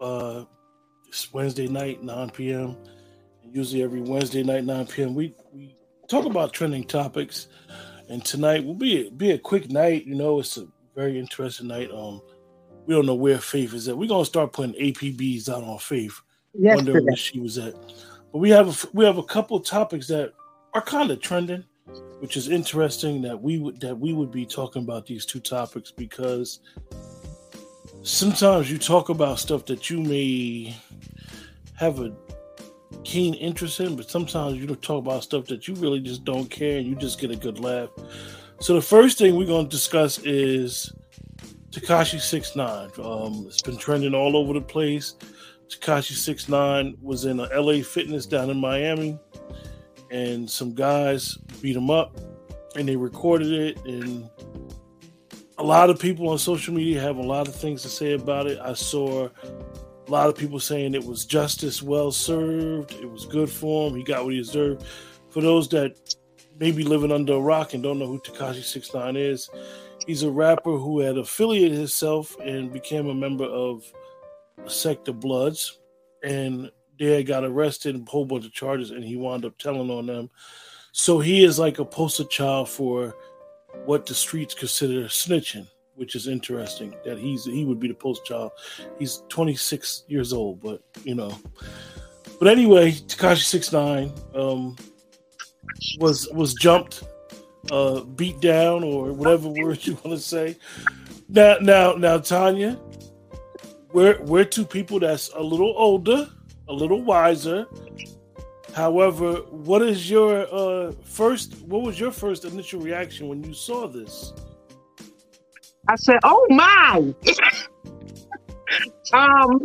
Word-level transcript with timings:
Uh, 0.00 0.44
it's 1.06 1.32
Wednesday 1.32 1.68
night, 1.68 2.02
9 2.02 2.30
p.m. 2.30 2.76
Usually 3.50 3.82
every 3.82 4.00
Wednesday 4.00 4.42
night, 4.42 4.64
9 4.64 4.86
p.m. 4.86 5.14
We 5.14 5.34
we 5.52 5.74
talk 6.08 6.26
about 6.26 6.52
trending 6.52 6.84
topics, 6.84 7.48
and 8.08 8.24
tonight 8.24 8.64
will 8.64 8.74
be 8.74 9.10
be 9.10 9.30
a 9.32 9.38
quick 9.38 9.70
night. 9.70 10.06
You 10.06 10.14
know, 10.14 10.40
it's 10.40 10.58
a 10.58 10.66
very 10.94 11.18
interesting 11.18 11.68
night. 11.68 11.90
Um, 11.90 12.20
we 12.86 12.94
don't 12.94 13.06
know 13.06 13.14
where 13.14 13.38
Faith 13.38 13.74
is 13.74 13.88
at. 13.88 13.96
We're 13.96 14.08
gonna 14.08 14.24
start 14.24 14.52
putting 14.52 14.74
APBs 14.74 15.48
out 15.48 15.64
on 15.64 15.78
Faith. 15.78 16.20
Wondering 16.76 17.06
where 17.06 17.16
she 17.16 17.40
was 17.40 17.58
at. 17.58 17.74
But 18.32 18.38
we 18.38 18.50
have 18.50 18.68
a, 18.68 18.88
we 18.92 19.04
have 19.04 19.18
a 19.18 19.22
couple 19.22 19.58
topics 19.60 20.06
that 20.08 20.34
are 20.74 20.82
kind 20.82 21.10
of 21.10 21.20
trending, 21.20 21.64
which 22.20 22.36
is 22.36 22.48
interesting 22.48 23.22
that 23.22 23.40
we 23.40 23.58
would 23.58 23.80
that 23.80 23.98
we 23.98 24.12
would 24.12 24.30
be 24.30 24.44
talking 24.44 24.82
about 24.82 25.06
these 25.06 25.24
two 25.24 25.40
topics 25.40 25.90
because 25.90 26.60
sometimes 28.08 28.70
you 28.70 28.78
talk 28.78 29.10
about 29.10 29.38
stuff 29.38 29.66
that 29.66 29.90
you 29.90 30.00
may 30.00 30.74
have 31.76 32.00
a 32.00 32.10
keen 33.04 33.34
interest 33.34 33.80
in, 33.80 33.96
but 33.96 34.10
sometimes 34.10 34.56
you 34.56 34.66
don't 34.66 34.80
talk 34.80 35.04
about 35.04 35.22
stuff 35.22 35.44
that 35.46 35.68
you 35.68 35.74
really 35.74 36.00
just 36.00 36.24
don't 36.24 36.50
care 36.50 36.78
and 36.78 36.86
you 36.86 36.94
just 36.94 37.20
get 37.20 37.30
a 37.30 37.36
good 37.36 37.60
laugh. 37.60 37.90
So 38.60 38.74
the 38.74 38.82
first 38.82 39.18
thing 39.18 39.36
we're 39.36 39.46
going 39.46 39.66
to 39.66 39.70
discuss 39.70 40.18
is 40.20 40.92
Tekashi 41.70 42.18
Six 42.18 42.56
Nine. 42.56 42.90
Um, 43.02 43.44
it's 43.46 43.60
been 43.60 43.76
trending 43.76 44.14
all 44.14 44.36
over 44.36 44.54
the 44.54 44.60
place. 44.62 45.14
Tekashi 45.68 46.12
Six 46.12 46.48
Nine 46.48 46.96
was 47.02 47.26
in 47.26 47.38
a 47.38 47.60
LA 47.60 47.82
Fitness 47.82 48.24
down 48.24 48.48
in 48.48 48.56
Miami, 48.56 49.18
and 50.10 50.48
some 50.48 50.74
guys 50.74 51.36
beat 51.60 51.76
him 51.76 51.90
up, 51.90 52.18
and 52.74 52.88
they 52.88 52.96
recorded 52.96 53.52
it. 53.52 53.84
And 53.84 54.30
a 55.58 55.62
lot 55.62 55.90
of 55.90 55.98
people 55.98 56.28
on 56.28 56.38
social 56.38 56.72
media 56.72 57.00
have 57.00 57.16
a 57.16 57.22
lot 57.22 57.48
of 57.48 57.54
things 57.54 57.82
to 57.82 57.88
say 57.88 58.12
about 58.12 58.46
it. 58.46 58.58
I 58.62 58.74
saw 58.74 59.26
a 59.26 60.10
lot 60.10 60.28
of 60.28 60.36
people 60.36 60.60
saying 60.60 60.94
it 60.94 61.04
was 61.04 61.26
justice 61.26 61.82
well 61.82 62.12
served. 62.12 62.92
It 62.92 63.10
was 63.10 63.26
good 63.26 63.50
for 63.50 63.88
him. 63.88 63.96
He 63.96 64.04
got 64.04 64.24
what 64.24 64.34
he 64.34 64.38
deserved. 64.38 64.84
For 65.30 65.40
those 65.42 65.68
that 65.70 66.16
may 66.58 66.70
be 66.70 66.84
living 66.84 67.12
under 67.12 67.34
a 67.34 67.40
rock 67.40 67.74
and 67.74 67.82
don't 67.82 67.98
know 67.98 68.06
who 68.06 68.20
Tekashi 68.20 68.62
Six 68.62 68.94
Nine 68.94 69.16
is, 69.16 69.50
he's 70.06 70.22
a 70.22 70.30
rapper 70.30 70.76
who 70.76 71.00
had 71.00 71.18
affiliated 71.18 71.76
himself 71.76 72.36
and 72.38 72.72
became 72.72 73.08
a 73.08 73.14
member 73.14 73.44
of 73.44 73.84
a 74.64 74.70
sect 74.70 75.08
of 75.08 75.20
Bloods, 75.20 75.80
and 76.22 76.70
they 76.98 77.24
got 77.24 77.44
arrested 77.44 77.94
and 77.94 78.06
a 78.06 78.10
whole 78.10 78.24
bunch 78.24 78.46
of 78.46 78.52
charges, 78.52 78.92
and 78.92 79.04
he 79.04 79.16
wound 79.16 79.44
up 79.44 79.58
telling 79.58 79.90
on 79.90 80.06
them. 80.06 80.30
So 80.92 81.18
he 81.18 81.44
is 81.44 81.58
like 81.58 81.78
a 81.78 81.84
poster 81.84 82.24
child 82.24 82.68
for 82.68 83.14
what 83.84 84.06
the 84.06 84.14
streets 84.14 84.54
consider 84.54 85.04
snitching, 85.04 85.66
which 85.94 86.14
is 86.14 86.28
interesting. 86.28 86.94
That 87.04 87.18
he's 87.18 87.44
he 87.44 87.64
would 87.64 87.80
be 87.80 87.88
the 87.88 87.94
post 87.94 88.24
child. 88.24 88.52
He's 88.98 89.22
26 89.28 90.04
years 90.08 90.32
old, 90.32 90.60
but 90.60 90.82
you 91.04 91.14
know. 91.14 91.36
But 92.38 92.48
anyway, 92.48 92.92
Tekashi 92.92 93.42
Six 93.42 93.72
Nine 93.72 94.12
um, 94.34 94.76
was 95.98 96.28
was 96.32 96.54
jumped, 96.54 97.02
uh, 97.70 98.00
beat 98.00 98.40
down, 98.40 98.84
or 98.84 99.12
whatever 99.12 99.48
word 99.48 99.84
you 99.86 99.94
want 100.04 100.16
to 100.16 100.18
say. 100.18 100.56
Now, 101.28 101.56
now, 101.60 101.92
now, 101.92 102.18
Tanya, 102.18 102.78
we're 103.92 104.20
we're 104.22 104.44
two 104.44 104.64
people 104.64 105.00
that's 105.00 105.30
a 105.34 105.42
little 105.42 105.74
older, 105.76 106.28
a 106.68 106.72
little 106.72 107.02
wiser. 107.02 107.66
However, 108.78 109.42
what 109.50 109.82
is 109.82 110.08
your 110.08 110.46
uh, 110.54 110.92
first? 111.02 111.62
What 111.62 111.82
was 111.82 111.98
your 111.98 112.12
first 112.12 112.44
initial 112.44 112.80
reaction 112.80 113.26
when 113.26 113.42
you 113.42 113.52
saw 113.52 113.88
this? 113.88 114.32
I 115.88 115.96
said, 115.96 116.20
"Oh 116.22 116.46
my!" 116.50 117.12
um, 119.12 119.60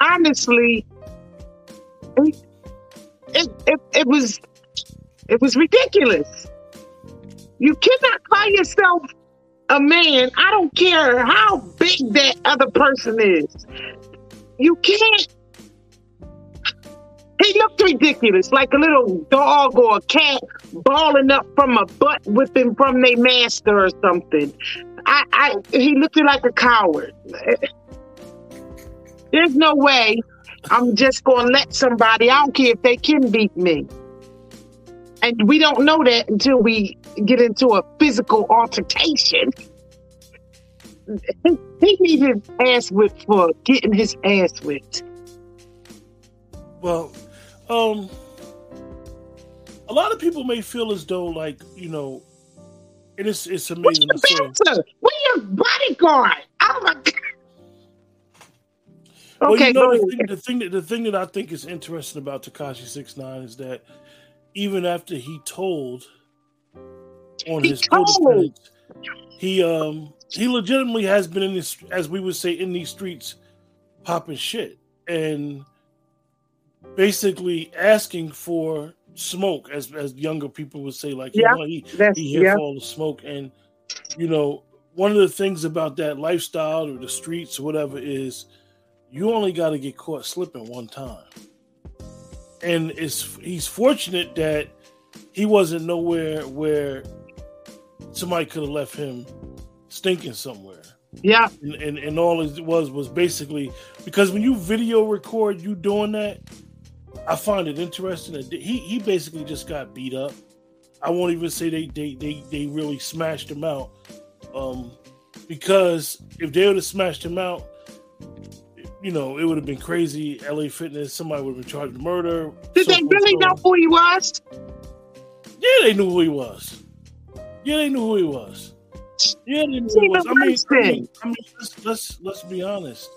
honestly, 0.00 0.86
it, 2.18 2.36
it, 3.34 3.48
it 3.66 3.80
it 3.92 4.06
was 4.06 4.38
it 5.28 5.40
was 5.40 5.56
ridiculous. 5.56 6.46
You 7.58 7.74
cannot 7.74 8.22
call 8.28 8.48
yourself 8.50 9.02
a 9.68 9.80
man, 9.80 10.30
I 10.36 10.52
don't 10.52 10.74
care 10.76 11.26
how 11.26 11.58
big 11.78 12.12
that 12.12 12.36
other 12.44 12.70
person 12.70 13.16
is. 13.20 13.66
You 14.58 14.76
can't. 14.76 15.26
He 17.42 17.58
looked 17.58 17.82
ridiculous, 17.82 18.52
like 18.52 18.72
a 18.74 18.76
little 18.76 19.18
dog 19.30 19.78
or 19.78 19.96
a 19.96 20.00
cat 20.02 20.42
balling 20.72 21.30
up 21.30 21.46
from 21.54 21.78
a 21.78 21.86
butt 21.86 22.22
whipping 22.26 22.74
from 22.74 23.00
their 23.00 23.16
master 23.16 23.84
or 23.84 23.88
something. 24.02 24.52
I, 25.06 25.24
I, 25.32 25.54
he 25.72 25.94
looked 25.94 26.16
like 26.22 26.44
a 26.44 26.52
coward. 26.52 27.14
There's 29.32 29.54
no 29.56 29.74
way 29.74 30.20
I'm 30.70 30.94
just 30.94 31.24
going 31.24 31.46
to 31.46 31.52
let 31.52 31.74
somebody. 31.74 32.30
I 32.30 32.40
don't 32.40 32.54
care 32.54 32.72
if 32.72 32.82
they 32.82 32.96
can 32.96 33.30
beat 33.30 33.56
me. 33.56 33.86
And 35.22 35.48
we 35.48 35.58
don't 35.58 35.84
know 35.84 36.02
that 36.04 36.28
until 36.28 36.58
we 36.58 36.98
get 37.24 37.40
into 37.40 37.68
a 37.68 37.82
physical 37.98 38.46
altercation. 38.50 39.50
He 41.80 41.96
needs 42.00 42.22
his 42.22 42.56
ass 42.60 42.90
whipped 42.90 43.24
for 43.24 43.50
getting 43.64 43.92
his 43.92 44.16
ass 44.24 44.60
whipped. 44.62 45.02
Well, 46.80 47.12
um, 47.70 48.10
a 49.88 49.92
lot 49.92 50.12
of 50.12 50.18
people 50.18 50.44
may 50.44 50.60
feel 50.60 50.92
as 50.92 51.06
though, 51.06 51.26
like 51.26 51.60
you 51.76 51.88
know, 51.88 52.22
it 53.16 53.26
is 53.26 53.46
it's 53.46 53.70
amazing. 53.70 54.08
What's 54.08 54.30
your 54.30 54.48
bouncer? 54.48 54.84
What 55.00 55.14
your 55.26 55.44
bodyguard? 55.44 56.32
Oh 56.62 56.80
my 56.82 56.94
god. 56.94 57.14
Well, 59.40 59.54
okay, 59.54 59.68
you 59.68 59.72
know, 59.72 59.92
the 59.92 59.98
thing, 59.98 60.26
the 60.26 60.36
thing, 60.36 60.58
that 60.58 60.72
the 60.72 60.82
thing 60.82 61.04
that 61.04 61.14
I 61.14 61.24
think 61.24 61.50
is 61.50 61.64
interesting 61.64 62.20
about 62.20 62.42
Tekashi 62.42 62.86
Six 62.86 63.16
Nine 63.16 63.42
is 63.42 63.56
that 63.56 63.82
even 64.54 64.84
after 64.84 65.14
he 65.14 65.40
told 65.44 66.04
on 67.48 67.62
he 67.62 67.70
his 67.70 67.80
told. 67.80 68.58
he 69.38 69.62
um 69.62 70.12
he 70.28 70.46
legitimately 70.48 71.04
has 71.04 71.26
been 71.26 71.42
in 71.42 71.54
this, 71.54 71.76
as 71.90 72.08
we 72.08 72.20
would 72.20 72.36
say, 72.36 72.52
in 72.52 72.72
these 72.72 72.90
streets, 72.90 73.36
popping 74.04 74.36
shit 74.36 74.78
and 75.08 75.64
basically 76.96 77.72
asking 77.76 78.32
for 78.32 78.94
smoke, 79.14 79.70
as 79.70 79.92
as 79.92 80.14
younger 80.14 80.48
people 80.48 80.82
would 80.82 80.94
say, 80.94 81.12
like 81.12 81.34
yeah, 81.34 81.52
you 81.52 81.58
know, 81.58 81.64
he 81.64 81.84
he 82.14 82.28
here 82.30 82.44
yeah. 82.44 82.54
for 82.54 82.60
all 82.60 82.74
the 82.74 82.80
smoke, 82.80 83.22
and 83.24 83.50
you 84.16 84.28
know, 84.28 84.64
one 84.94 85.10
of 85.10 85.18
the 85.18 85.28
things 85.28 85.64
about 85.64 85.96
that 85.96 86.18
lifestyle 86.18 86.88
or 86.88 86.98
the 86.98 87.08
streets 87.08 87.58
or 87.58 87.64
whatever 87.64 87.98
is 87.98 88.46
you 89.10 89.32
only 89.32 89.52
got 89.52 89.70
to 89.70 89.78
get 89.78 89.96
caught 89.96 90.24
slipping 90.24 90.66
one 90.66 90.86
time 90.86 91.24
and 92.62 92.90
it's 92.92 93.36
he's 93.36 93.66
fortunate 93.66 94.34
that 94.34 94.68
he 95.32 95.46
wasn't 95.46 95.84
nowhere 95.84 96.46
where 96.46 97.02
somebody 98.12 98.46
could 98.46 98.62
have 98.62 98.70
left 98.70 98.94
him 98.94 99.26
stinking 99.88 100.34
somewhere. 100.34 100.82
Yeah, 101.22 101.48
and, 101.62 101.74
and, 101.74 101.98
and 101.98 102.18
all 102.18 102.40
it 102.40 102.64
was 102.64 102.90
was 102.90 103.08
basically 103.08 103.72
because 104.04 104.30
when 104.30 104.42
you 104.42 104.56
video 104.56 105.04
record 105.04 105.60
you 105.60 105.74
doing 105.74 106.12
that, 106.12 106.40
I 107.30 107.36
find 107.36 107.68
it 107.68 107.78
interesting 107.78 108.34
that 108.34 108.52
he 108.52 108.78
he 108.78 108.98
basically 108.98 109.44
just 109.44 109.68
got 109.68 109.94
beat 109.94 110.14
up. 110.14 110.32
I 111.00 111.10
won't 111.10 111.32
even 111.32 111.48
say 111.48 111.70
they 111.70 111.86
they 111.86 112.16
they, 112.16 112.42
they 112.50 112.66
really 112.66 112.98
smashed 112.98 113.48
him 113.48 113.62
out, 113.62 113.92
um, 114.52 114.90
because 115.46 116.20
if 116.40 116.52
they 116.52 116.66
would 116.66 116.74
have 116.74 116.84
smashed 116.84 117.24
him 117.24 117.38
out, 117.38 117.64
you 119.00 119.12
know, 119.12 119.38
it 119.38 119.44
would 119.44 119.56
have 119.56 119.64
been 119.64 119.78
crazy. 119.78 120.40
LA 120.40 120.68
Fitness, 120.68 121.14
somebody 121.14 121.42
would 121.42 121.54
have 121.54 121.62
been 121.62 121.70
charged 121.70 121.92
with 121.92 122.02
murder. 122.02 122.50
Did 122.74 122.86
so 122.86 122.92
they 122.92 123.02
really 123.04 123.36
know 123.36 123.54
who 123.62 123.74
he 123.74 123.86
was? 123.86 124.42
Yeah, 125.60 125.84
they 125.84 125.94
knew 125.94 126.10
who 126.10 126.20
he 126.22 126.28
was. 126.28 126.82
Yeah, 127.62 127.76
they 127.76 127.90
knew 127.90 128.00
who 128.00 128.16
he 128.16 128.22
was. 128.24 128.74
Yeah, 129.46 129.60
they 129.60 129.66
knew 129.66 129.88
who 129.88 130.00
he 130.00 130.08
was. 130.08 130.26
I 130.26 130.34
mean, 130.34 130.56
I 130.68 130.90
mean, 130.90 131.08
I 131.22 131.26
mean 131.26 131.36
let's, 131.60 131.84
let's 131.84 132.20
let's 132.22 132.42
be 132.42 132.60
honest. 132.64 133.08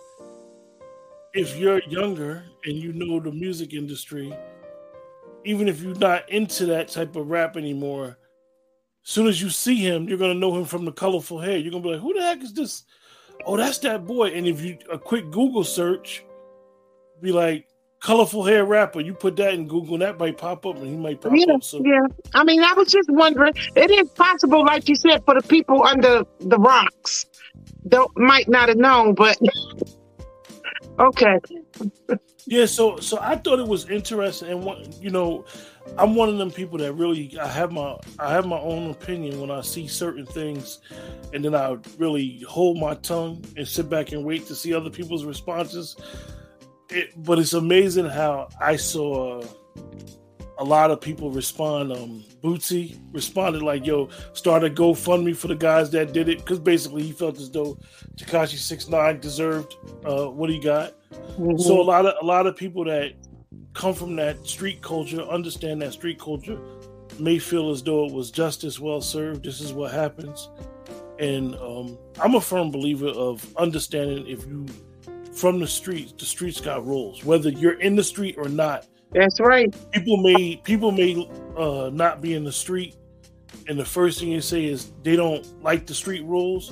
If 1.34 1.58
you're 1.58 1.82
younger 1.88 2.44
and 2.66 2.76
you 2.76 2.94
know 2.94 3.20
the 3.20 3.32
music 3.32 3.74
industry, 3.74 4.34
even 5.46 5.68
if 5.68 5.82
you're 5.82 5.96
not 5.96 6.30
into 6.30 6.66
that 6.68 6.90
type 6.90 7.16
of 7.16 7.30
rap 7.30 7.58
anymore, 7.58 8.18
as 9.04 9.10
soon 9.10 9.28
as 9.28 9.42
you 9.42 9.50
see 9.50 9.76
him, 9.76 10.08
you're 10.08 10.18
gonna 10.18 10.34
know 10.34 10.56
him 10.56 10.66
from 10.66 10.86
the 10.86 10.92
colorful 10.92 11.40
hair. 11.40 11.58
You're 11.58 11.72
gonna 11.72 11.84
be 11.84 11.90
like, 11.90 12.02
"Who 12.02 12.14
the 12.14 12.22
heck 12.22 12.44
is 12.44 12.54
this?" 12.54 12.84
oh, 13.46 13.58
that's 13.58 13.78
that 13.80 14.06
boy. 14.06 14.30
And 14.30 14.48
if 14.48 14.62
you 14.62 14.78
a 14.92 14.98
quick 14.98 15.30
Google 15.32 15.64
search, 15.64 16.24
be 17.22 17.32
like 17.32 17.68
colorful 18.00 18.44
hair 18.44 18.66
rapper, 18.66 19.00
you 19.00 19.14
put 19.14 19.36
that 19.38 19.54
in 19.54 19.68
Google, 19.68 19.96
and 19.96 20.02
that 20.02 20.18
might 20.20 20.38
pop 20.38 20.66
up, 20.66 20.76
and 20.78 20.88
he 20.88 20.96
might 20.96 21.22
pop 21.22 21.32
yeah, 21.36 21.54
up. 21.54 21.64
So. 21.64 21.82
Yeah, 21.84 22.06
I 22.34 22.44
mean, 22.44 22.64
I 22.64 22.74
was 22.74 22.92
just 22.92 23.10
wondering. 23.10 23.54
It 23.76 23.92
is 23.92 24.10
possible, 24.10 24.64
like 24.66 24.90
you 24.90 24.96
said, 24.96 25.24
for 25.26 25.36
the 25.40 25.48
people 25.48 25.84
under 25.84 26.26
the 26.40 26.58
rocks, 26.58 27.26
don't 27.88 28.16
might 28.18 28.50
not 28.50 28.70
have 28.70 28.78
known, 28.78 29.14
but 29.14 29.38
okay. 31.00 31.40
Yeah, 32.46 32.66
so 32.66 32.98
so 32.98 33.18
I 33.22 33.38
thought 33.38 33.60
it 33.60 33.68
was 33.68 33.90
interesting, 33.90 34.50
and 34.50 34.94
you 35.02 35.10
know, 35.10 35.46
I'm 35.98 36.16
one 36.16 36.30
of 36.30 36.38
them 36.38 36.52
people 36.52 36.78
that 36.80 36.94
really 36.94 37.38
I 37.40 37.48
have 37.48 37.72
my 37.72 37.98
I 38.20 38.32
have 38.34 38.46
my 38.46 38.60
own 38.60 38.92
opinion 38.92 39.40
when 39.40 39.50
I 39.50 39.62
see 39.62 39.88
certain 39.88 40.26
things, 40.26 40.80
and 41.34 41.44
then 41.44 41.56
I 41.56 41.78
really 41.98 42.44
hold 42.48 42.80
my 42.80 42.96
tongue 42.96 43.44
and 43.56 43.68
sit 43.68 43.90
back 43.90 44.12
and 44.12 44.26
wait 44.26 44.46
to 44.48 44.56
see 44.56 44.74
other 44.74 44.90
people's 44.90 45.24
responses. 45.24 45.96
It, 46.90 47.12
but 47.24 47.40
it's 47.40 47.54
amazing 47.54 48.06
how 48.06 48.50
I 48.60 48.76
saw 48.76 49.42
a 50.60 50.64
lot 50.64 50.92
of 50.92 51.02
people 51.02 51.32
respond. 51.32 51.92
Um, 51.92 52.24
Boosie 52.44 53.00
responded 53.12 53.62
like, 53.62 53.86
"Yo, 53.86 54.10
start 54.34 54.64
a 54.64 54.70
GoFundMe 54.70 55.36
for 55.36 55.48
the 55.48 55.56
guys 55.56 55.90
that 55.92 56.14
did 56.14 56.30
it," 56.30 56.40
because 56.40 56.60
basically 56.60 57.04
he 57.04 57.12
felt 57.12 57.38
as 57.40 57.50
though 57.50 57.78
Tekashi 58.18 58.58
Six 58.58 58.88
Nine 58.88 59.20
deserved 59.20 59.76
uh, 60.06 60.28
what 60.28 60.50
he 60.50 60.60
got. 60.60 60.94
Mm-hmm. 61.12 61.58
So 61.58 61.82
a 61.82 61.84
lot 61.84 62.06
of 62.06 62.16
a 62.22 62.26
lot 62.26 62.48
of 62.48 62.56
people 62.56 62.84
that 62.86 63.14
come 63.74 63.94
from 63.94 64.16
that 64.18 64.46
street 64.46 64.82
culture, 64.82 65.22
understand 65.22 65.82
that 65.82 65.94
street 65.94 66.20
culture, 66.20 66.60
may 67.20 67.40
feel 67.40 67.72
as 67.72 67.82
though 67.82 68.06
it 68.06 68.14
was 68.14 68.32
justice 68.32 68.80
well 68.80 69.02
served. 69.02 69.44
This 69.44 69.60
is 69.60 69.74
what 69.74 69.92
happens, 69.92 70.50
and 71.20 71.56
um, 71.56 71.98
I'm 72.22 72.36
a 72.36 72.42
firm 72.42 72.70
believer 72.72 73.10
of 73.10 73.46
understanding 73.58 74.28
if 74.28 74.46
you 74.46 74.66
from 75.34 75.60
the 75.60 75.68
streets, 75.68 76.14
the 76.16 76.26
streets 76.26 76.62
got 76.62 76.86
rules, 76.86 77.24
whether 77.26 77.50
you're 77.50 77.80
in 77.80 77.96
the 77.96 78.04
street 78.04 78.36
or 78.38 78.48
not 78.48 78.86
that's 79.14 79.40
right. 79.40 79.74
People 79.92 80.18
may 80.18 80.58
people 80.58 80.92
may 80.92 81.30
uh, 81.58 81.90
not 81.94 82.22
be 82.22 82.34
in 82.34 82.44
the 82.44 82.52
street, 82.52 82.96
and 83.68 83.80
the 83.80 83.86
first 83.86 84.20
thing 84.20 84.30
you 84.30 84.42
say 84.42 84.66
is 84.66 84.92
they 85.04 85.16
don't 85.16 85.62
like 85.64 85.86
the 85.86 85.94
street 85.94 86.24
rules. 86.24 86.72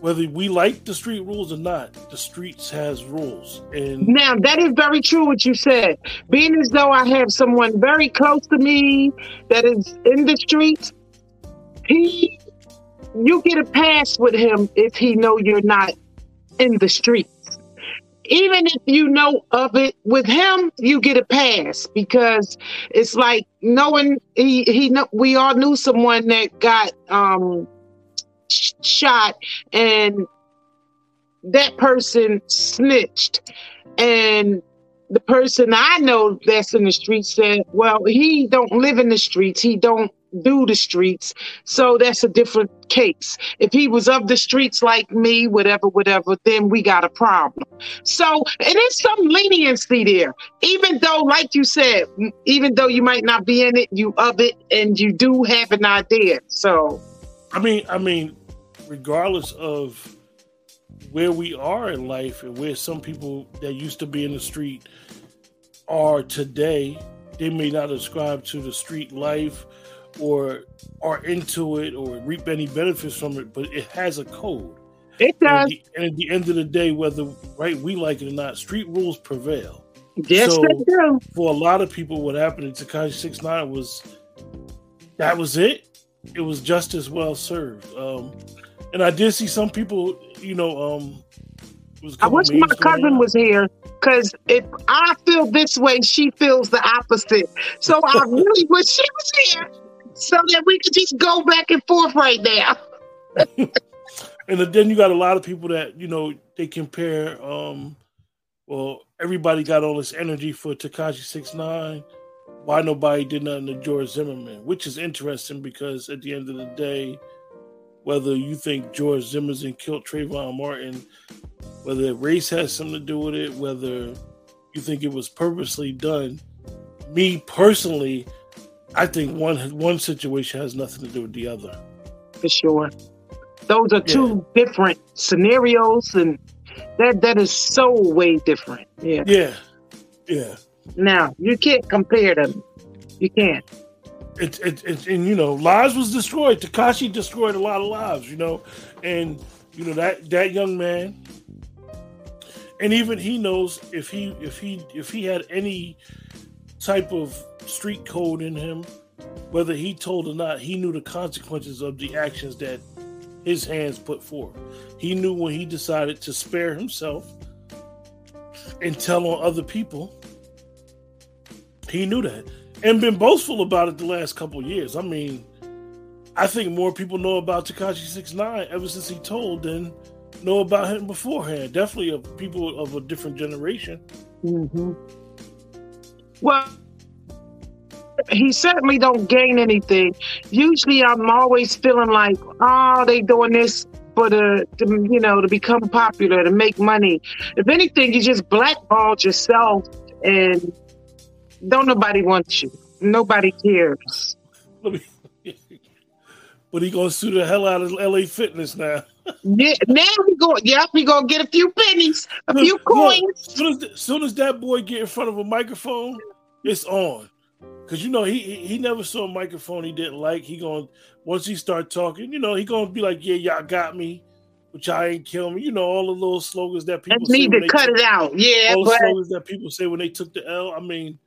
Whether 0.00 0.28
we 0.28 0.50
like 0.50 0.84
the 0.84 0.94
street 0.94 1.20
rules 1.20 1.50
or 1.50 1.56
not, 1.56 1.94
the 2.10 2.16
streets 2.18 2.68
has 2.70 3.04
rules. 3.04 3.62
And 3.72 4.06
now 4.06 4.34
that 4.34 4.58
is 4.58 4.72
very 4.76 5.00
true 5.00 5.24
what 5.24 5.46
you 5.46 5.54
said. 5.54 5.96
Being 6.28 6.60
as 6.60 6.68
though 6.68 6.90
I 6.90 7.06
have 7.06 7.30
someone 7.30 7.80
very 7.80 8.10
close 8.10 8.46
to 8.48 8.58
me 8.58 9.12
that 9.48 9.64
is 9.64 9.98
in 10.04 10.26
the 10.26 10.36
streets, 10.36 10.92
he 11.86 12.38
you 13.14 13.40
get 13.42 13.56
a 13.58 13.64
pass 13.64 14.18
with 14.18 14.34
him 14.34 14.68
if 14.74 14.94
he 14.94 15.14
know 15.14 15.38
you're 15.38 15.62
not 15.62 15.92
in 16.58 16.76
the 16.78 16.88
street 16.88 17.28
even 18.26 18.66
if 18.66 18.82
you 18.86 19.08
know 19.08 19.42
of 19.50 19.74
it 19.76 19.94
with 20.04 20.26
him, 20.26 20.70
you 20.78 21.00
get 21.00 21.16
a 21.16 21.24
pass 21.24 21.86
because 21.94 22.56
it's 22.90 23.14
like 23.14 23.46
knowing 23.62 24.18
he 24.34 24.64
he 24.64 24.88
know 24.90 25.06
we 25.12 25.36
all 25.36 25.54
knew 25.54 25.76
someone 25.76 26.26
that 26.28 26.58
got 26.60 26.92
um 27.08 27.66
shot 28.82 29.34
and 29.72 30.26
that 31.42 31.76
person 31.76 32.40
snitched 32.48 33.40
and 33.98 34.62
the 35.10 35.20
person 35.20 35.72
I 35.74 35.98
know 35.98 36.38
that's 36.46 36.74
in 36.74 36.84
the 36.84 36.92
streets 36.92 37.34
said, 37.34 37.60
well, 37.72 38.04
he 38.06 38.46
don't 38.48 38.72
live 38.72 38.98
in 38.98 39.08
the 39.10 39.18
streets. 39.18 39.60
He 39.60 39.76
don't 39.76 40.10
do 40.42 40.66
the 40.66 40.74
streets. 40.74 41.34
So 41.64 41.98
that's 41.98 42.24
a 42.24 42.28
different 42.28 42.70
case. 42.88 43.36
If 43.58 43.72
he 43.72 43.88
was 43.88 44.08
of 44.08 44.28
the 44.28 44.36
streets 44.36 44.82
like 44.82 45.10
me, 45.10 45.46
whatever, 45.46 45.88
whatever, 45.88 46.36
then 46.44 46.68
we 46.68 46.82
got 46.82 47.04
a 47.04 47.08
problem. 47.08 47.66
So 48.04 48.42
it 48.60 48.76
is 48.76 48.98
some 48.98 49.18
leniency 49.20 50.04
there. 50.04 50.34
Even 50.60 50.98
though, 50.98 51.22
like 51.22 51.54
you 51.54 51.64
said, 51.64 52.04
even 52.44 52.74
though 52.74 52.88
you 52.88 53.02
might 53.02 53.24
not 53.24 53.44
be 53.44 53.62
in 53.62 53.76
it, 53.76 53.88
you 53.92 54.14
of 54.18 54.40
it 54.40 54.54
and 54.70 54.98
you 54.98 55.12
do 55.12 55.42
have 55.44 55.72
an 55.72 55.84
idea. 55.84 56.40
So 56.48 57.00
I 57.52 57.60
mean, 57.60 57.84
I 57.88 57.98
mean, 57.98 58.36
regardless 58.88 59.52
of 59.52 60.16
where 61.12 61.30
we 61.30 61.54
are 61.54 61.92
in 61.92 62.08
life 62.08 62.42
and 62.42 62.58
where 62.58 62.74
some 62.74 63.00
people 63.00 63.46
that 63.60 63.74
used 63.74 64.00
to 64.00 64.06
be 64.06 64.24
in 64.24 64.32
the 64.32 64.40
street 64.40 64.88
are 65.86 66.22
today, 66.22 66.98
they 67.38 67.50
may 67.50 67.70
not 67.70 67.90
ascribe 67.90 68.44
to 68.44 68.60
the 68.60 68.72
street 68.72 69.12
life 69.12 69.66
or 70.18 70.64
are 71.02 71.24
into 71.24 71.78
it 71.78 71.94
or 71.94 72.18
reap 72.18 72.48
any 72.48 72.66
benefits 72.66 73.16
from 73.16 73.38
it, 73.38 73.52
but 73.52 73.72
it 73.72 73.84
has 73.86 74.18
a 74.18 74.24
code. 74.24 74.76
It 75.18 75.38
does. 75.38 75.48
And 75.50 75.62
at, 75.62 75.68
the, 75.68 75.82
and 75.96 76.04
at 76.04 76.16
the 76.16 76.30
end 76.30 76.48
of 76.48 76.56
the 76.56 76.64
day, 76.64 76.90
whether 76.90 77.24
right 77.56 77.76
we 77.76 77.96
like 77.96 78.22
it 78.22 78.28
or 78.28 78.34
not, 78.34 78.56
street 78.56 78.88
rules 78.88 79.18
prevail. 79.18 79.84
Yes, 80.16 80.54
so 80.54 80.62
they 80.62 80.84
do. 80.84 81.20
For 81.34 81.50
a 81.50 81.56
lot 81.56 81.80
of 81.80 81.90
people, 81.90 82.22
what 82.22 82.34
happened 82.34 82.74
to 82.74 82.84
Tekashi 82.84 83.12
Six 83.12 83.42
Nine 83.42 83.70
was 83.70 84.02
that 85.16 85.36
was 85.36 85.56
it. 85.56 85.98
It 86.34 86.40
was 86.40 86.60
just 86.60 86.94
as 86.94 87.10
well 87.10 87.34
served. 87.34 87.92
Um, 87.96 88.32
and 88.92 89.02
I 89.02 89.10
did 89.10 89.32
see 89.32 89.46
some 89.46 89.70
people, 89.70 90.18
you 90.38 90.54
know, 90.54 90.96
um, 90.96 91.22
I 92.20 92.26
wish 92.26 92.50
my 92.50 92.66
cousin 92.66 93.18
was 93.18 93.32
here 93.32 93.68
because 94.00 94.34
if 94.46 94.64
I 94.88 95.14
feel 95.26 95.50
this 95.50 95.78
way, 95.78 96.00
she 96.02 96.30
feels 96.32 96.68
the 96.70 96.82
opposite. 96.82 97.48
So 97.80 98.00
I 98.04 98.24
really 98.28 98.66
wish 98.68 98.86
she 98.86 99.02
was 99.02 99.32
here 99.44 99.70
so 100.14 100.36
that 100.36 100.62
we 100.66 100.78
could 100.78 100.92
just 100.92 101.16
go 101.18 101.42
back 101.44 101.70
and 101.70 101.82
forth 101.86 102.14
right 102.14 102.40
now. 102.42 102.76
and 104.48 104.60
then 104.60 104.90
you 104.90 104.96
got 104.96 105.10
a 105.10 105.16
lot 105.16 105.36
of 105.36 105.42
people 105.42 105.68
that 105.68 106.00
you 106.00 106.08
know 106.08 106.32
they 106.56 106.66
compare. 106.66 107.42
um 107.44 107.96
Well, 108.66 109.00
everybody 109.20 109.62
got 109.64 109.84
all 109.84 109.96
this 109.96 110.14
energy 110.14 110.52
for 110.52 110.74
Tekashi 110.74 111.22
Six 111.24 111.54
Nine. 111.54 112.04
Why 112.64 112.80
nobody 112.80 113.24
did 113.24 113.42
nothing 113.42 113.66
to 113.66 113.74
George 113.80 114.08
Zimmerman? 114.08 114.64
Which 114.64 114.86
is 114.86 114.96
interesting 114.98 115.60
because 115.60 116.08
at 116.08 116.22
the 116.22 116.34
end 116.34 116.48
of 116.48 116.56
the 116.56 116.64
day, 116.76 117.18
whether 118.04 118.34
you 118.34 118.54
think 118.54 118.92
George 118.92 119.24
Zimmerman 119.24 119.74
killed 119.74 120.06
Trayvon 120.06 120.56
Martin, 120.56 121.04
whether 121.82 122.14
race 122.14 122.48
has 122.50 122.72
something 122.72 122.94
to 122.94 123.00
do 123.00 123.18
with 123.18 123.34
it, 123.34 123.52
whether 123.54 124.14
you 124.74 124.80
think 124.80 125.02
it 125.02 125.12
was 125.12 125.28
purposely 125.28 125.92
done. 125.92 126.40
Me 127.10 127.42
personally, 127.46 128.26
I 128.94 129.06
think 129.06 129.36
one 129.36 129.56
one 129.76 129.98
situation 129.98 130.60
has 130.60 130.74
nothing 130.74 131.06
to 131.06 131.12
do 131.12 131.22
with 131.22 131.32
the 131.32 131.48
other. 131.48 131.80
For 132.32 132.48
sure, 132.48 132.90
those 133.66 133.92
are 133.92 134.00
two 134.00 134.44
yeah. 134.54 134.64
different 134.64 134.98
scenarios, 135.14 136.14
and 136.14 136.38
that 136.98 137.20
that 137.20 137.38
is 137.38 137.50
so 137.50 137.92
way 138.12 138.36
different. 138.36 138.86
Yeah. 139.02 139.22
Yeah. 139.26 139.54
Yeah. 140.28 140.56
Now 140.96 141.34
you 141.38 141.56
can't 141.56 141.88
compare 141.88 142.34
them. 142.34 142.62
You 143.18 143.30
can't. 143.30 143.64
It's 144.38 144.58
it's 144.60 144.82
it, 144.84 145.06
and 145.06 145.26
you 145.26 145.34
know 145.34 145.54
lives 145.54 145.94
was 145.94 146.12
destroyed. 146.12 146.60
Tekashi 146.60 147.10
destroyed 147.10 147.54
a 147.54 147.60
lot 147.60 147.80
of 147.80 147.86
lives. 147.86 148.30
You 148.30 148.36
know, 148.36 148.62
and 149.02 149.42
you 149.72 149.84
know 149.84 149.94
that 149.94 150.28
that 150.30 150.52
young 150.52 150.76
man, 150.76 151.22
and 152.80 152.92
even 152.92 153.18
he 153.18 153.38
knows 153.38 153.80
if 153.92 154.10
he 154.10 154.36
if 154.40 154.58
he 154.58 154.84
if 154.94 155.10
he 155.10 155.24
had 155.24 155.44
any 155.50 155.96
type 156.80 157.12
of 157.12 157.42
street 157.66 158.06
code 158.06 158.42
in 158.42 158.54
him, 158.54 158.84
whether 159.50 159.74
he 159.74 159.94
told 159.94 160.26
or 160.28 160.34
not, 160.34 160.60
he 160.60 160.76
knew 160.76 160.92
the 160.92 161.00
consequences 161.00 161.80
of 161.80 161.98
the 161.98 162.16
actions 162.16 162.56
that 162.56 162.80
his 163.44 163.64
hands 163.64 163.98
put 163.98 164.22
forth. 164.22 164.56
He 164.98 165.14
knew 165.14 165.34
when 165.34 165.52
he 165.52 165.64
decided 165.64 166.20
to 166.22 166.32
spare 166.32 166.74
himself 166.74 167.30
and 168.80 168.98
tell 168.98 169.26
on 169.26 169.44
other 169.44 169.62
people. 169.62 170.14
He 171.88 172.06
knew 172.06 172.22
that 172.22 172.44
and 172.82 173.00
been 173.00 173.16
boastful 173.16 173.62
about 173.62 173.88
it 173.88 173.98
the 173.98 174.06
last 174.06 174.34
couple 174.34 174.62
years. 174.62 174.94
I 174.96 175.02
mean, 175.02 175.44
I 176.36 176.46
think 176.46 176.72
more 176.72 176.92
people 176.92 177.18
know 177.18 177.36
about 177.38 177.66
Tekashi 177.66 178.06
Six 178.06 178.34
Nine 178.34 178.66
ever 178.70 178.88
since 178.88 179.08
he 179.08 179.18
told 179.20 179.62
than 179.62 179.92
know 180.42 180.60
about 180.60 180.94
him 180.94 181.06
beforehand. 181.06 181.72
Definitely 181.72 182.10
of 182.10 182.36
people 182.36 182.80
of 182.80 182.94
a 182.94 183.00
different 183.00 183.36
generation. 183.36 184.00
Mm-hmm. 184.44 184.92
Well, 186.40 186.68
he 188.30 188.52
certainly 188.52 188.98
don't 188.98 189.28
gain 189.28 189.58
anything. 189.58 190.14
Usually, 190.50 191.02
I'm 191.02 191.28
always 191.30 191.76
feeling 191.76 192.10
like, 192.10 192.36
oh, 192.60 193.04
they 193.04 193.20
doing 193.20 193.52
this 193.52 193.86
for 194.14 194.30
the, 194.30 194.66
to, 194.78 195.08
you 195.10 195.20
know, 195.20 195.40
to 195.40 195.48
become 195.48 195.82
popular, 195.82 196.44
to 196.44 196.50
make 196.50 196.78
money. 196.78 197.20
If 197.56 197.68
anything, 197.68 198.14
you 198.14 198.22
just 198.22 198.48
blackballed 198.48 199.24
yourself, 199.24 199.86
and 200.22 200.72
don't 201.68 201.86
nobody 201.86 202.22
want 202.22 202.62
you. 202.62 202.70
Nobody 203.00 203.52
cares. 203.52 204.36
but 204.82 206.82
he 206.82 206.90
gonna 206.90 207.10
sue 207.10 207.30
the 207.30 207.46
hell 207.46 207.66
out 207.66 207.82
of 207.82 207.92
LA 207.92 208.26
Fitness 208.26 208.76
now. 208.76 209.04
yeah, 209.42 209.74
now 209.88 210.04
we 210.26 210.36
go. 210.36 210.56
Yep, 210.62 210.90
we 210.92 211.04
gonna 211.04 211.26
get 211.26 211.40
a 211.40 211.46
few 211.46 211.70
pennies, 211.72 212.28
a 212.48 212.54
few 212.54 212.78
coins. 212.78 213.58
Look, 213.58 213.80
soon, 213.80 213.92
as, 213.92 214.00
soon 214.00 214.22
as 214.22 214.34
that 214.34 214.60
boy 214.60 214.82
get 214.82 215.00
in 215.00 215.06
front 215.06 215.28
of 215.28 215.38
a 215.38 215.44
microphone, 215.44 216.18
it's 216.64 216.84
on. 216.84 217.28
Cause 217.86 218.02
you 218.02 218.10
know 218.10 218.24
he 218.24 218.38
he 218.38 218.78
never 218.78 219.04
saw 219.04 219.24
a 219.24 219.28
microphone 219.28 219.84
he 219.84 219.92
didn't 219.92 220.18
like. 220.18 220.42
He 220.42 220.56
going 220.56 220.88
once 221.24 221.44
he 221.44 221.54
start 221.54 221.90
talking, 221.90 222.32
you 222.32 222.38
know 222.38 222.54
he 222.54 222.64
gonna 222.64 222.90
be 222.90 223.02
like, 223.02 223.18
yeah, 223.20 223.34
y'all 223.34 223.62
got 223.62 223.94
me, 223.94 224.22
but 224.72 224.86
y'all 224.86 225.02
ain't 225.02 225.26
kill 225.26 225.50
me. 225.50 225.62
You 225.62 225.70
know 225.70 225.82
all 225.82 226.06
the 226.06 226.12
little 226.12 226.40
slogans 226.40 226.86
that 226.86 227.02
people 227.02 227.26
need 227.28 227.50
to 227.50 227.66
cut 227.68 227.86
took, 227.86 227.98
it 227.98 228.04
out. 228.04 228.38
Yeah, 228.38 228.74
all 228.74 228.84
the 228.84 228.96
slogans 228.98 229.28
that 229.28 229.44
people 229.44 229.70
say 229.70 229.86
when 229.86 229.98
they 229.98 230.08
took 230.08 230.32
the 230.32 230.48
L. 230.48 230.72
I 230.72 230.80
mean, 230.80 231.18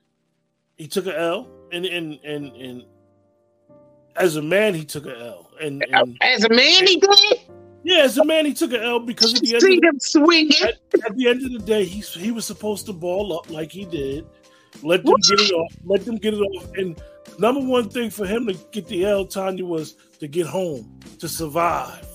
he 0.77 0.87
took 0.87 1.05
an 1.05 1.13
L, 1.13 1.47
and 1.71 1.85
and 1.85 2.19
and 2.23 2.47
and 2.55 2.83
as 4.15 4.35
a 4.35 4.41
man 4.41 4.73
he 4.73 4.83
took 4.83 5.05
an 5.05 5.15
L, 5.15 5.51
and, 5.61 5.85
and 5.91 6.17
as 6.21 6.43
a 6.43 6.49
man 6.49 6.87
he 6.87 6.99
did. 6.99 7.39
Yeah, 7.83 7.99
as 7.99 8.17
a 8.17 8.25
man, 8.25 8.45
he 8.45 8.53
took 8.53 8.73
an 8.73 8.81
L 8.81 8.99
because 8.99 9.33
at 9.35 9.41
the 9.41 9.53
end, 9.55 9.63
of 9.63 9.69
the, 9.69 10.57
at, 10.61 11.05
at 11.05 11.15
the 11.15 11.27
end 11.29 11.45
of 11.45 11.53
the 11.53 11.59
day, 11.59 11.85
he 11.85 12.01
he 12.01 12.31
was 12.31 12.45
supposed 12.45 12.85
to 12.87 12.93
ball 12.93 13.31
up 13.31 13.49
like 13.49 13.71
he 13.71 13.85
did. 13.85 14.25
Let 14.83 15.03
them 15.03 15.15
get 15.29 15.41
it 15.41 15.51
off. 15.53 15.73
Let 15.85 16.05
them 16.05 16.15
get 16.17 16.33
it 16.33 16.39
off. 16.39 16.73
And 16.75 17.01
number 17.39 17.61
one 17.61 17.89
thing 17.89 18.09
for 18.09 18.25
him 18.25 18.47
to 18.47 18.53
get 18.71 18.87
the 18.87 19.05
L, 19.05 19.25
Tanya, 19.25 19.65
was 19.65 19.95
to 20.19 20.27
get 20.27 20.45
home 20.47 20.99
to 21.19 21.27
survive. 21.27 22.05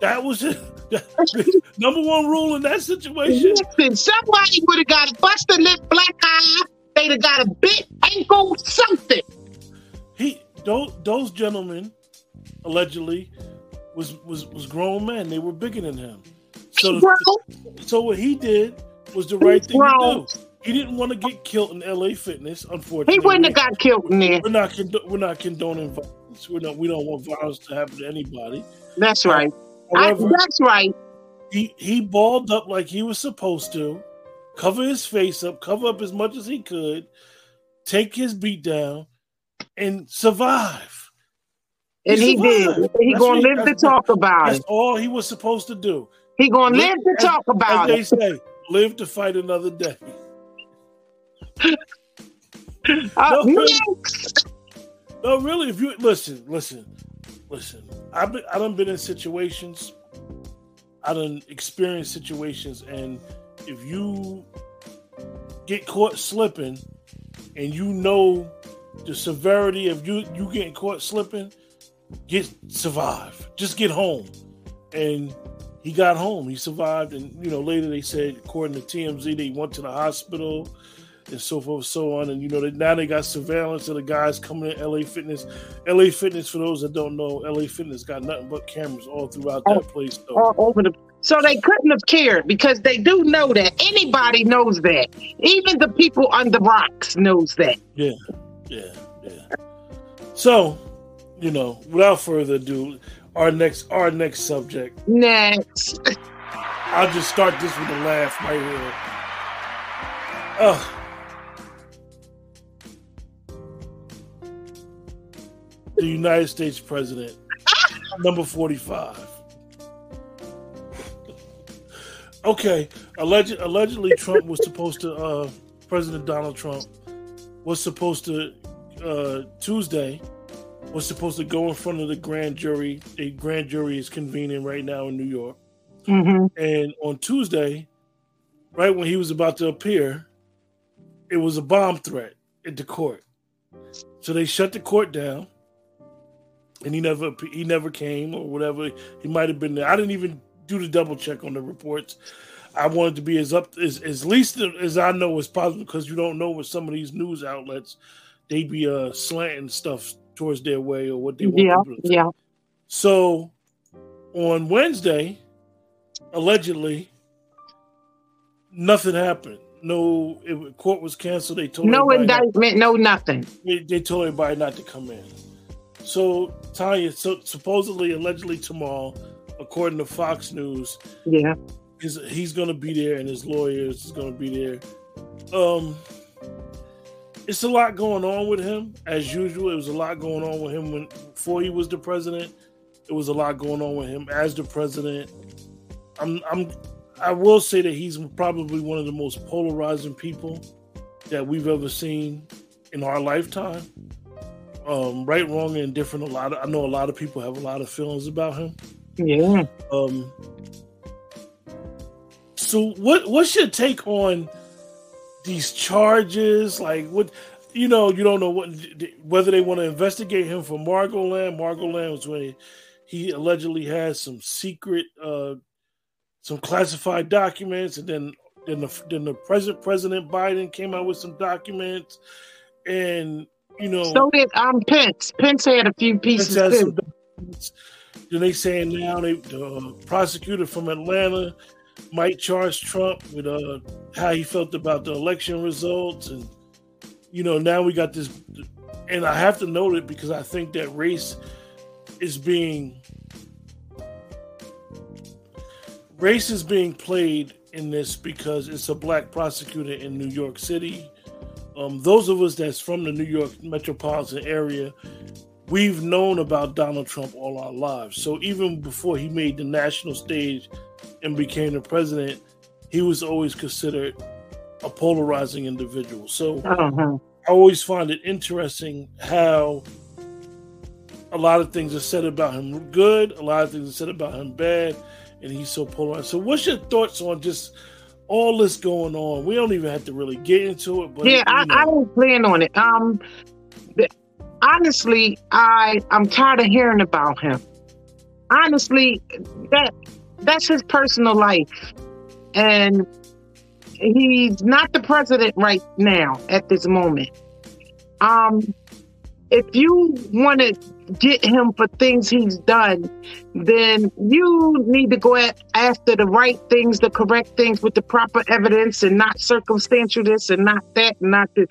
That 0.00 0.22
was 0.22 0.42
it. 0.42 0.58
number 1.78 2.00
one 2.00 2.26
rule 2.26 2.56
in 2.56 2.62
that 2.62 2.82
situation. 2.82 3.54
Listen, 3.78 3.96
somebody 3.96 4.62
would 4.66 4.78
have 4.78 4.86
got 4.86 5.10
a 5.10 5.14
busted 5.14 5.60
lip, 5.60 5.80
black 5.88 6.14
eye. 6.22 6.62
They'd 6.96 7.12
have 7.12 7.22
got 7.22 7.46
a 7.46 7.50
bit 7.50 7.86
ankle, 8.02 8.56
something. 8.56 9.22
He 10.14 10.42
those 10.64 10.92
those 11.04 11.30
gentlemen 11.30 11.92
allegedly 12.64 13.30
was 13.94 14.16
was 14.24 14.46
was 14.46 14.66
grown 14.66 15.06
men. 15.06 15.28
They 15.28 15.38
were 15.38 15.52
bigger 15.52 15.80
than 15.80 15.96
him. 15.96 16.22
So 16.72 17.00
so 17.80 18.02
what 18.02 18.18
he 18.18 18.34
did 18.34 18.82
was 19.14 19.28
the 19.28 19.38
right 19.38 19.64
thing 19.64 19.80
to 19.80 20.26
do. 20.28 20.51
He 20.62 20.72
didn't 20.72 20.96
want 20.96 21.10
to 21.12 21.18
get 21.18 21.42
killed 21.44 21.70
in 21.72 21.80
LA 21.80 22.14
Fitness. 22.14 22.64
Unfortunately, 22.70 23.14
he 23.14 23.20
wouldn't 23.20 23.44
have 23.46 23.54
got 23.54 23.78
killed 23.78 24.06
in 24.10 24.20
there. 24.20 24.40
We're 24.42 24.50
not 24.50 24.72
condo- 24.72 25.06
we're 25.08 25.18
not 25.18 25.38
condoning 25.40 25.90
violence. 25.92 26.48
We're 26.48 26.60
not 26.60 26.76
we 26.76 26.86
don't 26.88 27.04
want 27.04 27.26
violence 27.26 27.58
to 27.58 27.74
happen 27.74 27.96
to 27.98 28.06
anybody. 28.06 28.64
That's 28.96 29.26
right. 29.26 29.52
I, 29.96 30.04
However, 30.04 30.28
that's 30.38 30.60
right. 30.60 30.94
he 31.50 31.74
he 31.78 32.00
balled 32.00 32.50
up 32.50 32.68
like 32.68 32.86
he 32.86 33.02
was 33.02 33.18
supposed 33.18 33.72
to, 33.72 34.02
cover 34.56 34.84
his 34.84 35.04
face 35.04 35.42
up, 35.42 35.60
cover 35.60 35.86
up 35.88 36.00
as 36.00 36.12
much 36.12 36.36
as 36.36 36.46
he 36.46 36.60
could, 36.62 37.06
take 37.84 38.14
his 38.14 38.32
beat 38.32 38.62
down, 38.62 39.06
and 39.76 40.08
survive. 40.08 41.10
And 42.06 42.18
he 42.20 42.36
did. 42.36 42.64
survived. 42.74 42.96
He 43.00 43.12
That's 43.12 43.20
gonna 43.24 43.40
live 43.40 43.64
to 43.66 43.74
talk 43.74 44.08
about 44.08 44.46
That's 44.46 44.58
it. 44.58 44.60
That's 44.60 44.64
all 44.68 44.96
he 44.96 45.08
was 45.08 45.26
supposed 45.26 45.66
to 45.66 45.74
do. 45.74 46.08
He 46.38 46.48
gonna 46.48 46.76
Live- 46.76 46.96
live 47.04 47.16
to 47.18 47.26
talk 47.26 47.42
about 47.48 47.90
As 47.90 48.12
it. 48.12 48.18
they 48.20 48.28
say, 48.30 48.40
live 48.70 48.96
to 48.96 49.06
fight 49.06 49.36
another 49.36 49.70
day. 49.70 49.96
No, 53.18 53.44
really. 53.44 53.72
No, 55.24 55.40
really. 55.40 55.68
If 55.70 55.80
you 55.80 55.94
listen, 55.98 56.44
listen, 56.46 56.84
listen. 57.48 57.88
I've 58.12 58.32
been, 58.32 58.42
I 58.52 58.58
done 58.58 58.74
been 58.76 58.88
in 58.88 58.98
situations. 58.98 59.92
I 61.04 61.14
done 61.14 61.42
experienced 61.48 62.12
situations, 62.12 62.82
and 62.82 63.20
if 63.66 63.84
you 63.84 64.44
get 65.66 65.86
caught 65.86 66.18
slipping, 66.18 66.78
and 67.56 67.74
you 67.74 67.86
know 67.86 68.50
the 69.06 69.14
severity 69.14 69.88
of 69.88 70.06
you 70.06 70.24
you 70.34 70.50
getting 70.52 70.74
caught 70.74 71.02
slipping, 71.02 71.52
get 72.26 72.48
survive. 72.68 73.48
Just 73.56 73.76
get 73.76 73.90
home, 73.90 74.26
and 74.92 75.34
he 75.82 75.92
got 75.92 76.16
home. 76.16 76.48
He 76.48 76.56
survived, 76.56 77.12
and 77.12 77.44
you 77.44 77.50
know 77.50 77.60
later 77.60 77.88
they 77.88 78.00
said, 78.00 78.36
according 78.44 78.80
to 78.80 78.86
TMZ, 78.86 79.36
they 79.36 79.50
went 79.50 79.72
to 79.74 79.82
the 79.82 79.90
hospital 79.90 80.68
and 81.30 81.40
so 81.40 81.60
forth 81.60 81.86
so 81.86 82.18
on. 82.18 82.30
And 82.30 82.42
you 82.42 82.48
know, 82.48 82.60
they, 82.60 82.70
now 82.70 82.94
they 82.94 83.06
got 83.06 83.24
surveillance 83.24 83.88
of 83.88 83.96
the 83.96 84.02
guys 84.02 84.38
coming 84.38 84.72
in 84.72 84.80
LA 84.80 85.02
Fitness. 85.02 85.46
LA 85.86 86.10
Fitness, 86.10 86.48
for 86.48 86.58
those 86.58 86.80
that 86.82 86.92
don't 86.92 87.16
know, 87.16 87.26
LA 87.26 87.66
Fitness 87.66 88.04
got 88.04 88.22
nothing 88.22 88.48
but 88.48 88.66
cameras 88.66 89.06
all 89.06 89.28
throughout 89.28 89.64
that 89.66 89.82
place. 89.88 90.18
So, 90.28 90.40
all 90.40 90.54
over 90.58 90.82
the 90.82 90.92
so 91.20 91.40
they 91.40 91.56
couldn't 91.56 91.90
have 91.90 92.04
cared 92.06 92.48
because 92.48 92.80
they 92.80 92.98
do 92.98 93.22
know 93.22 93.52
that 93.52 93.72
anybody 93.80 94.42
knows 94.42 94.80
that 94.80 95.08
even 95.38 95.78
the 95.78 95.88
people 95.88 96.26
on 96.28 96.50
the 96.50 96.58
rocks 96.58 97.16
knows 97.16 97.54
that 97.56 97.78
Yeah, 97.94 98.10
yeah, 98.68 98.92
yeah. 99.22 99.54
So, 100.34 100.76
you 101.40 101.52
know, 101.52 101.80
without 101.88 102.20
further 102.20 102.54
ado, 102.54 102.98
our 103.36 103.52
next 103.52 103.90
our 103.90 104.10
next 104.10 104.40
subject. 104.40 105.06
next 105.06 106.00
I'll 106.94 107.10
just 107.12 107.30
start 107.30 107.58
this 107.60 107.76
with 107.78 107.88
a 107.88 108.00
laugh 108.00 108.38
right 108.42 108.60
here. 108.60 108.92
Ugh. 110.60 111.01
The 116.02 116.08
United 116.08 116.48
States 116.48 116.80
President, 116.80 117.38
number 118.24 118.42
45. 118.42 119.24
Okay, 122.44 122.88
alleged, 123.18 123.52
allegedly, 123.60 124.10
Trump 124.18 124.46
was 124.46 124.58
supposed 124.64 125.00
to, 125.02 125.14
uh, 125.14 125.48
President 125.86 126.26
Donald 126.26 126.56
Trump 126.56 126.82
was 127.62 127.80
supposed 127.80 128.24
to, 128.24 128.52
uh, 129.00 129.42
Tuesday, 129.60 130.20
was 130.92 131.06
supposed 131.06 131.36
to 131.36 131.44
go 131.44 131.68
in 131.68 131.74
front 131.74 132.00
of 132.00 132.08
the 132.08 132.16
grand 132.16 132.56
jury. 132.56 132.98
A 133.18 133.30
grand 133.30 133.68
jury 133.68 133.96
is 133.96 134.08
convening 134.08 134.64
right 134.64 134.84
now 134.84 135.06
in 135.06 135.16
New 135.16 135.22
York. 135.22 135.56
hmm 136.06 136.46
And 136.56 136.92
on 137.00 137.18
Tuesday, 137.18 137.86
right 138.72 138.90
when 138.90 139.06
he 139.06 139.14
was 139.14 139.30
about 139.30 139.56
to 139.58 139.68
appear, 139.68 140.26
it 141.30 141.36
was 141.36 141.58
a 141.58 141.62
bomb 141.62 141.98
threat 141.98 142.34
at 142.66 142.76
the 142.76 142.82
court. 142.82 143.22
So 144.18 144.32
they 144.32 144.46
shut 144.46 144.72
the 144.72 144.80
court 144.80 145.12
down, 145.12 145.46
and 146.84 146.94
he 146.94 147.00
never 147.00 147.32
he 147.52 147.64
never 147.64 147.90
came 147.90 148.34
or 148.34 148.46
whatever. 148.48 148.90
He 149.20 149.28
might 149.28 149.48
have 149.48 149.58
been 149.58 149.74
there. 149.74 149.88
I 149.88 149.96
didn't 149.96 150.10
even 150.12 150.40
do 150.66 150.78
the 150.78 150.88
double 150.88 151.16
check 151.16 151.44
on 151.44 151.54
the 151.54 151.60
reports. 151.62 152.16
I 152.74 152.86
wanted 152.86 153.16
to 153.16 153.22
be 153.22 153.38
as 153.38 153.52
up 153.52 153.76
as, 153.78 154.00
as 154.00 154.24
least 154.24 154.58
as 154.58 154.96
I 154.96 155.12
know 155.12 155.38
as 155.38 155.46
possible 155.46 155.84
because 155.84 156.08
you 156.08 156.16
don't 156.16 156.38
know 156.38 156.50
with 156.50 156.66
some 156.66 156.88
of 156.88 156.94
these 156.94 157.12
news 157.12 157.44
outlets 157.44 157.96
they 158.48 158.64
be 158.64 158.88
uh 158.88 159.12
slanting 159.12 159.68
stuff 159.68 160.14
towards 160.34 160.62
their 160.62 160.80
way 160.80 161.10
or 161.10 161.18
what 161.20 161.36
they 161.38 161.46
want 161.46 161.58
yeah 161.58 161.76
people 161.84 161.96
to 162.02 162.14
yeah 162.14 162.28
So 162.88 163.50
on 164.34 164.68
Wednesday, 164.70 165.38
allegedly, 166.32 167.10
nothing 168.72 169.14
happened. 169.14 169.58
No, 169.82 170.40
it, 170.44 170.76
court 170.78 171.02
was 171.02 171.16
canceled. 171.16 171.58
They 171.58 171.68
told 171.68 171.88
no 171.88 172.08
everybody 172.08 172.26
not- 172.26 172.42
indictment 172.44 172.76
no 172.78 172.92
nothing 172.94 173.46
they, 173.66 173.80
they 173.80 174.00
told 174.00 174.26
everybody 174.28 174.56
not 174.56 174.76
to 174.76 174.82
come 174.82 175.10
in. 175.10 175.24
So 176.04 176.48
Tanya, 176.74 177.12
so 177.12 177.40
supposedly, 177.44 178.12
allegedly 178.12 178.58
tomorrow, 178.58 179.14
according 179.60 179.98
to 179.98 180.04
Fox 180.04 180.52
News, 180.52 180.98
yeah 181.24 181.54
is 182.02 182.18
he's 182.28 182.52
going 182.52 182.68
to 182.68 182.74
be 182.74 182.92
there 182.92 183.16
and 183.16 183.28
his 183.28 183.44
lawyers 183.46 184.04
is 184.04 184.12
going 184.12 184.32
to 184.32 184.38
be 184.38 184.48
there. 184.48 184.80
Um, 185.58 185.96
it's 187.46 187.62
a 187.62 187.68
lot 187.68 187.96
going 187.96 188.24
on 188.24 188.48
with 188.48 188.60
him 188.60 188.94
as 189.06 189.34
usual. 189.34 189.70
It 189.70 189.76
was 189.76 189.88
a 189.88 189.92
lot 189.92 190.18
going 190.18 190.42
on 190.42 190.60
with 190.60 190.74
him 190.74 190.92
when 190.92 191.08
before 191.34 191.62
he 191.62 191.70
was 191.70 191.88
the 191.88 191.98
president. 191.98 192.54
It 193.08 193.12
was 193.12 193.28
a 193.28 193.32
lot 193.32 193.58
going 193.58 193.82
on 193.82 193.96
with 193.96 194.08
him 194.08 194.28
as 194.30 194.54
the 194.54 194.64
president. 194.64 195.30
I'm 196.18 196.40
I'm 196.50 196.70
I 197.20 197.32
will 197.32 197.60
say 197.60 197.82
that 197.82 197.94
he's 197.94 198.18
probably 198.36 198.80
one 198.80 198.98
of 198.98 199.06
the 199.06 199.12
most 199.12 199.46
polarizing 199.46 200.14
people 200.14 200.60
that 201.28 201.46
we've 201.46 201.68
ever 201.68 201.88
seen 201.88 202.46
in 202.92 203.02
our 203.02 203.20
lifetime. 203.20 203.82
Um, 204.86 205.24
right, 205.24 205.48
wrong, 205.48 205.76
and 205.76 205.94
different. 205.94 206.28
A 206.28 206.32
lot. 206.32 206.52
Of, 206.52 206.58
I 206.66 206.70
know 206.70 206.84
a 206.84 206.88
lot 206.88 207.08
of 207.08 207.16
people 207.16 207.40
have 207.42 207.56
a 207.56 207.60
lot 207.60 207.80
of 207.80 207.88
feelings 207.88 208.26
about 208.26 208.56
him. 208.56 208.74
yeah 209.16 209.64
Um, 209.92 210.32
so 212.56 212.92
what 212.92 213.28
what's 213.28 213.54
your 213.54 213.68
take 213.68 214.06
on 214.06 214.48
these 215.44 215.72
charges? 215.72 216.80
Like 216.80 217.08
what 217.10 217.30
you 217.72 217.88
know, 217.88 218.10
you 218.10 218.24
don't 218.24 218.40
know 218.40 218.50
what 218.50 218.70
whether 219.22 219.50
they 219.50 219.60
want 219.60 219.78
to 219.78 219.84
investigate 219.84 220.46
him 220.46 220.62
for 220.62 220.78
Mar-a-Lago. 220.78 221.56
Margot 221.56 221.86
Land 221.86 222.12
was 222.12 222.26
when 222.26 222.40
he, 222.40 222.56
he 223.06 223.30
allegedly 223.30 223.84
has 223.84 224.20
some 224.20 224.40
secret 224.40 225.06
uh 225.22 225.54
some 226.40 226.58
classified 226.58 227.28
documents 227.28 227.98
and 227.98 228.08
then 228.08 228.32
then 228.66 228.80
the 228.80 229.02
then 229.10 229.24
the 229.24 229.34
president 229.34 229.82
President 229.82 230.30
Biden 230.30 230.72
came 230.72 230.94
out 230.94 231.06
with 231.06 231.16
some 231.16 231.36
documents 231.38 232.18
and 232.86 233.46
you 233.82 233.88
know 233.88 234.04
so 234.04 234.30
did 234.30 234.48
um 234.54 234.80
Pence 234.86 235.32
Pence 235.38 235.64
had 235.64 235.88
a 235.88 235.94
few 235.94 236.18
pieces 236.18 236.54
too. 236.54 236.96
Then 238.30 238.40
they 238.40 238.52
saying 238.52 238.90
now 238.90 239.20
they 239.20 239.34
the 239.34 239.66
uh, 239.66 239.92
prosecutor 240.06 240.66
from 240.66 240.88
Atlanta 240.88 241.56
might 242.12 242.38
charge 242.38 242.80
Trump 242.80 243.22
with 243.32 243.46
uh 243.46 243.80
how 244.14 244.32
he 244.32 244.44
felt 244.44 244.74
about 244.74 245.04
the 245.04 245.12
election 245.12 245.62
results, 245.62 246.28
and 246.28 246.48
you 247.32 247.42
know 247.42 247.58
now 247.58 247.82
we 247.82 247.92
got 247.92 248.12
this, 248.12 248.30
and 249.08 249.26
I 249.26 249.36
have 249.36 249.58
to 249.58 249.66
note 249.66 249.96
it 249.96 250.06
because 250.06 250.30
I 250.30 250.42
think 250.42 250.72
that 250.74 250.88
race 250.94 251.36
is 252.20 252.38
being 252.38 253.02
race 256.18 256.50
is 256.50 256.62
being 256.62 256.94
played 256.94 257.54
in 257.72 257.90
this 257.90 258.14
because 258.14 258.68
it's 258.68 258.88
a 258.88 258.94
black 258.94 259.32
prosecutor 259.32 259.92
in 259.92 260.16
New 260.16 260.28
York 260.28 260.58
City. 260.58 261.10
Um, 261.76 262.02
those 262.02 262.28
of 262.28 262.40
us 262.42 262.54
that's 262.54 262.80
from 262.80 263.04
the 263.04 263.12
New 263.12 263.24
York 263.24 263.62
metropolitan 263.62 264.46
area, 264.46 264.92
we've 265.68 266.02
known 266.02 266.38
about 266.38 266.76
Donald 266.76 267.06
Trump 267.06 267.34
all 267.34 267.58
our 267.58 267.72
lives. 267.72 268.20
So 268.22 268.38
even 268.42 268.80
before 268.80 269.16
he 269.16 269.28
made 269.28 269.56
the 269.56 269.64
national 269.64 270.14
stage 270.14 270.68
and 271.22 271.36
became 271.36 271.72
the 271.72 271.80
president, 271.80 272.42
he 272.90 273.00
was 273.00 273.22
always 273.22 273.54
considered 273.54 274.14
a 274.84 274.90
polarizing 274.90 275.66
individual. 275.66 276.28
So 276.28 276.58
uh-huh. 276.58 277.16
I 277.48 277.50
always 277.50 277.82
find 277.82 278.10
it 278.10 278.20
interesting 278.24 279.08
how 279.20 279.82
a 281.32 281.38
lot 281.38 281.60
of 281.60 281.72
things 281.72 281.94
are 281.94 282.00
said 282.00 282.24
about 282.24 282.54
him 282.54 282.90
good, 282.90 283.32
a 283.32 283.42
lot 283.42 283.64
of 283.64 283.72
things 283.72 283.88
are 283.88 283.92
said 283.92 284.08
about 284.08 284.34
him 284.34 284.52
bad, 284.52 284.94
and 285.40 285.50
he's 285.50 285.70
so 285.70 285.86
polarized. 285.86 286.26
So, 286.26 286.38
what's 286.38 286.66
your 286.66 286.76
thoughts 286.76 287.20
on 287.20 287.40
just 287.40 287.74
all 288.32 288.56
this 288.56 288.78
going 288.78 289.14
on? 289.14 289.44
We 289.44 289.54
don't 289.54 289.72
even 289.72 289.90
have 289.90 290.06
to 290.06 290.14
really 290.14 290.36
get 290.36 290.62
into 290.62 291.04
it, 291.04 291.14
but 291.14 291.26
yeah, 291.26 291.44
I, 291.46 291.66
I, 291.68 291.84
don't 291.84 292.12
plan 292.14 292.46
on 292.46 292.62
it. 292.62 292.76
Um, 292.76 293.20
honestly, 294.62 295.38
I 295.50 296.00
I'm 296.10 296.24
tired 296.24 296.60
of 296.60 296.66
hearing 296.66 297.02
about 297.02 297.38
him. 297.40 297.60
Honestly, 298.50 299.20
that 299.70 299.92
that's 300.38 300.66
his 300.66 300.82
personal 300.84 301.34
life, 301.34 301.92
and 302.54 303.06
he's 303.92 304.62
not 304.62 304.90
the 304.94 305.00
president 305.00 305.52
right 305.56 305.82
now 305.98 306.40
at 306.48 306.70
this 306.70 306.86
moment. 306.86 307.30
Um, 308.22 308.62
if 309.52 309.66
you 309.76 310.14
want 310.32 310.60
to 310.60 310.74
get 311.18 311.44
him 311.44 311.74
for 311.74 311.86
things 311.98 312.30
he's 312.30 312.56
done, 312.60 313.04
then 313.54 314.10
you 314.18 314.82
need 314.86 315.10
to 315.10 315.18
go 315.18 315.36
after 315.74 316.16
the 316.16 316.24
right 316.24 316.58
things, 316.70 316.98
the 317.00 317.10
correct 317.10 317.54
things 317.58 317.82
with 317.82 317.94
the 317.94 318.00
proper 318.00 318.42
evidence 318.48 319.02
and 319.02 319.18
not 319.18 319.38
circumstantial 319.38 320.24
this 320.24 320.48
and 320.48 320.64
not 320.64 320.82
that 320.94 321.16
and 321.20 321.30
not 321.32 321.50
this. 321.54 321.66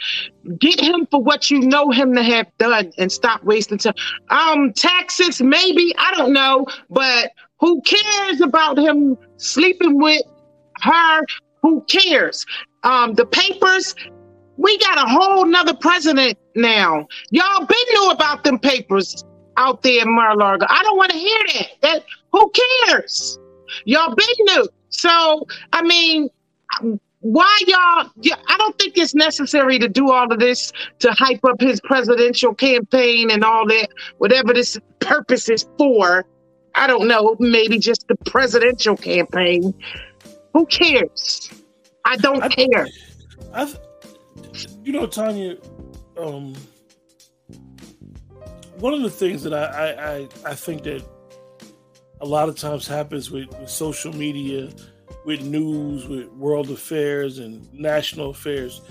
Get 0.59 0.79
him 0.79 1.07
for 1.09 1.23
what 1.23 1.49
you 1.49 1.59
know 1.59 1.89
him 1.89 2.13
to 2.13 2.21
have 2.21 2.45
done 2.59 2.91
and 2.99 3.11
stop 3.11 3.43
wasting 3.43 3.79
time. 3.79 3.95
Um, 4.29 4.73
taxes, 4.73 5.41
maybe, 5.41 5.95
I 5.97 6.13
don't 6.15 6.33
know, 6.33 6.67
but 6.91 7.31
who 7.59 7.81
cares 7.81 8.41
about 8.41 8.77
him 8.77 9.17
sleeping 9.37 9.97
with 9.97 10.21
her? 10.81 11.21
Who 11.63 11.81
cares? 11.85 12.45
Um, 12.83 13.15
the 13.15 13.25
papers, 13.25 13.95
we 14.57 14.77
got 14.77 14.99
a 14.99 15.09
whole 15.09 15.45
nother 15.45 15.73
president 15.73 16.37
now. 16.55 17.07
Y'all 17.29 17.65
been 17.65 17.77
knew 17.93 18.11
about 18.11 18.43
them 18.43 18.59
papers 18.59 19.23
out 19.57 19.81
there 19.81 20.01
in 20.01 20.15
Mar-a-Lago. 20.15 20.65
I 20.69 20.83
don't 20.83 20.97
want 20.97 21.11
to 21.11 21.17
hear 21.17 21.39
that. 21.53 21.67
That 21.81 22.05
who 22.31 22.51
cares? 22.87 23.39
Y'all 23.85 24.15
been 24.15 24.45
new. 24.45 24.67
So 24.89 25.45
I 25.73 25.81
mean, 25.81 26.29
why 27.19 27.57
y'all? 27.67 28.09
I 28.47 28.57
don't 28.57 28.77
think 28.79 28.97
it's 28.97 29.13
necessary 29.13 29.79
to 29.79 29.87
do 29.87 30.11
all 30.11 30.31
of 30.31 30.39
this 30.39 30.71
to 30.99 31.11
hype 31.11 31.43
up 31.45 31.59
his 31.59 31.79
presidential 31.81 32.53
campaign 32.53 33.31
and 33.31 33.43
all 33.43 33.67
that. 33.67 33.89
Whatever 34.17 34.53
this 34.53 34.77
purpose 34.99 35.49
is 35.49 35.67
for, 35.77 36.25
I 36.75 36.87
don't 36.87 37.07
know. 37.07 37.35
Maybe 37.39 37.77
just 37.77 38.07
the 38.07 38.15
presidential 38.25 38.97
campaign. 38.97 39.73
Who 40.53 40.65
cares? 40.65 41.51
I 42.05 42.17
don't 42.17 42.43
I, 42.43 42.49
care. 42.49 42.87
I, 43.53 43.73
you 44.83 44.91
know, 44.91 45.05
Tanya, 45.05 45.57
um, 46.21 46.55
one 48.79 48.93
of 48.93 49.01
the 49.01 49.09
things 49.09 49.43
that 49.43 49.53
I, 49.53 49.91
I, 49.91 50.51
I, 50.51 50.55
think 50.55 50.83
that 50.83 51.03
a 52.19 52.25
lot 52.25 52.49
of 52.49 52.55
times 52.55 52.87
happens 52.87 53.29
with, 53.29 53.47
with 53.59 53.69
social 53.69 54.13
media, 54.13 54.69
with 55.25 55.41
news, 55.41 56.07
with 56.07 56.27
world 56.29 56.69
affairs 56.69 57.39
and 57.39 57.71
national 57.73 58.31
affairs, 58.31 58.81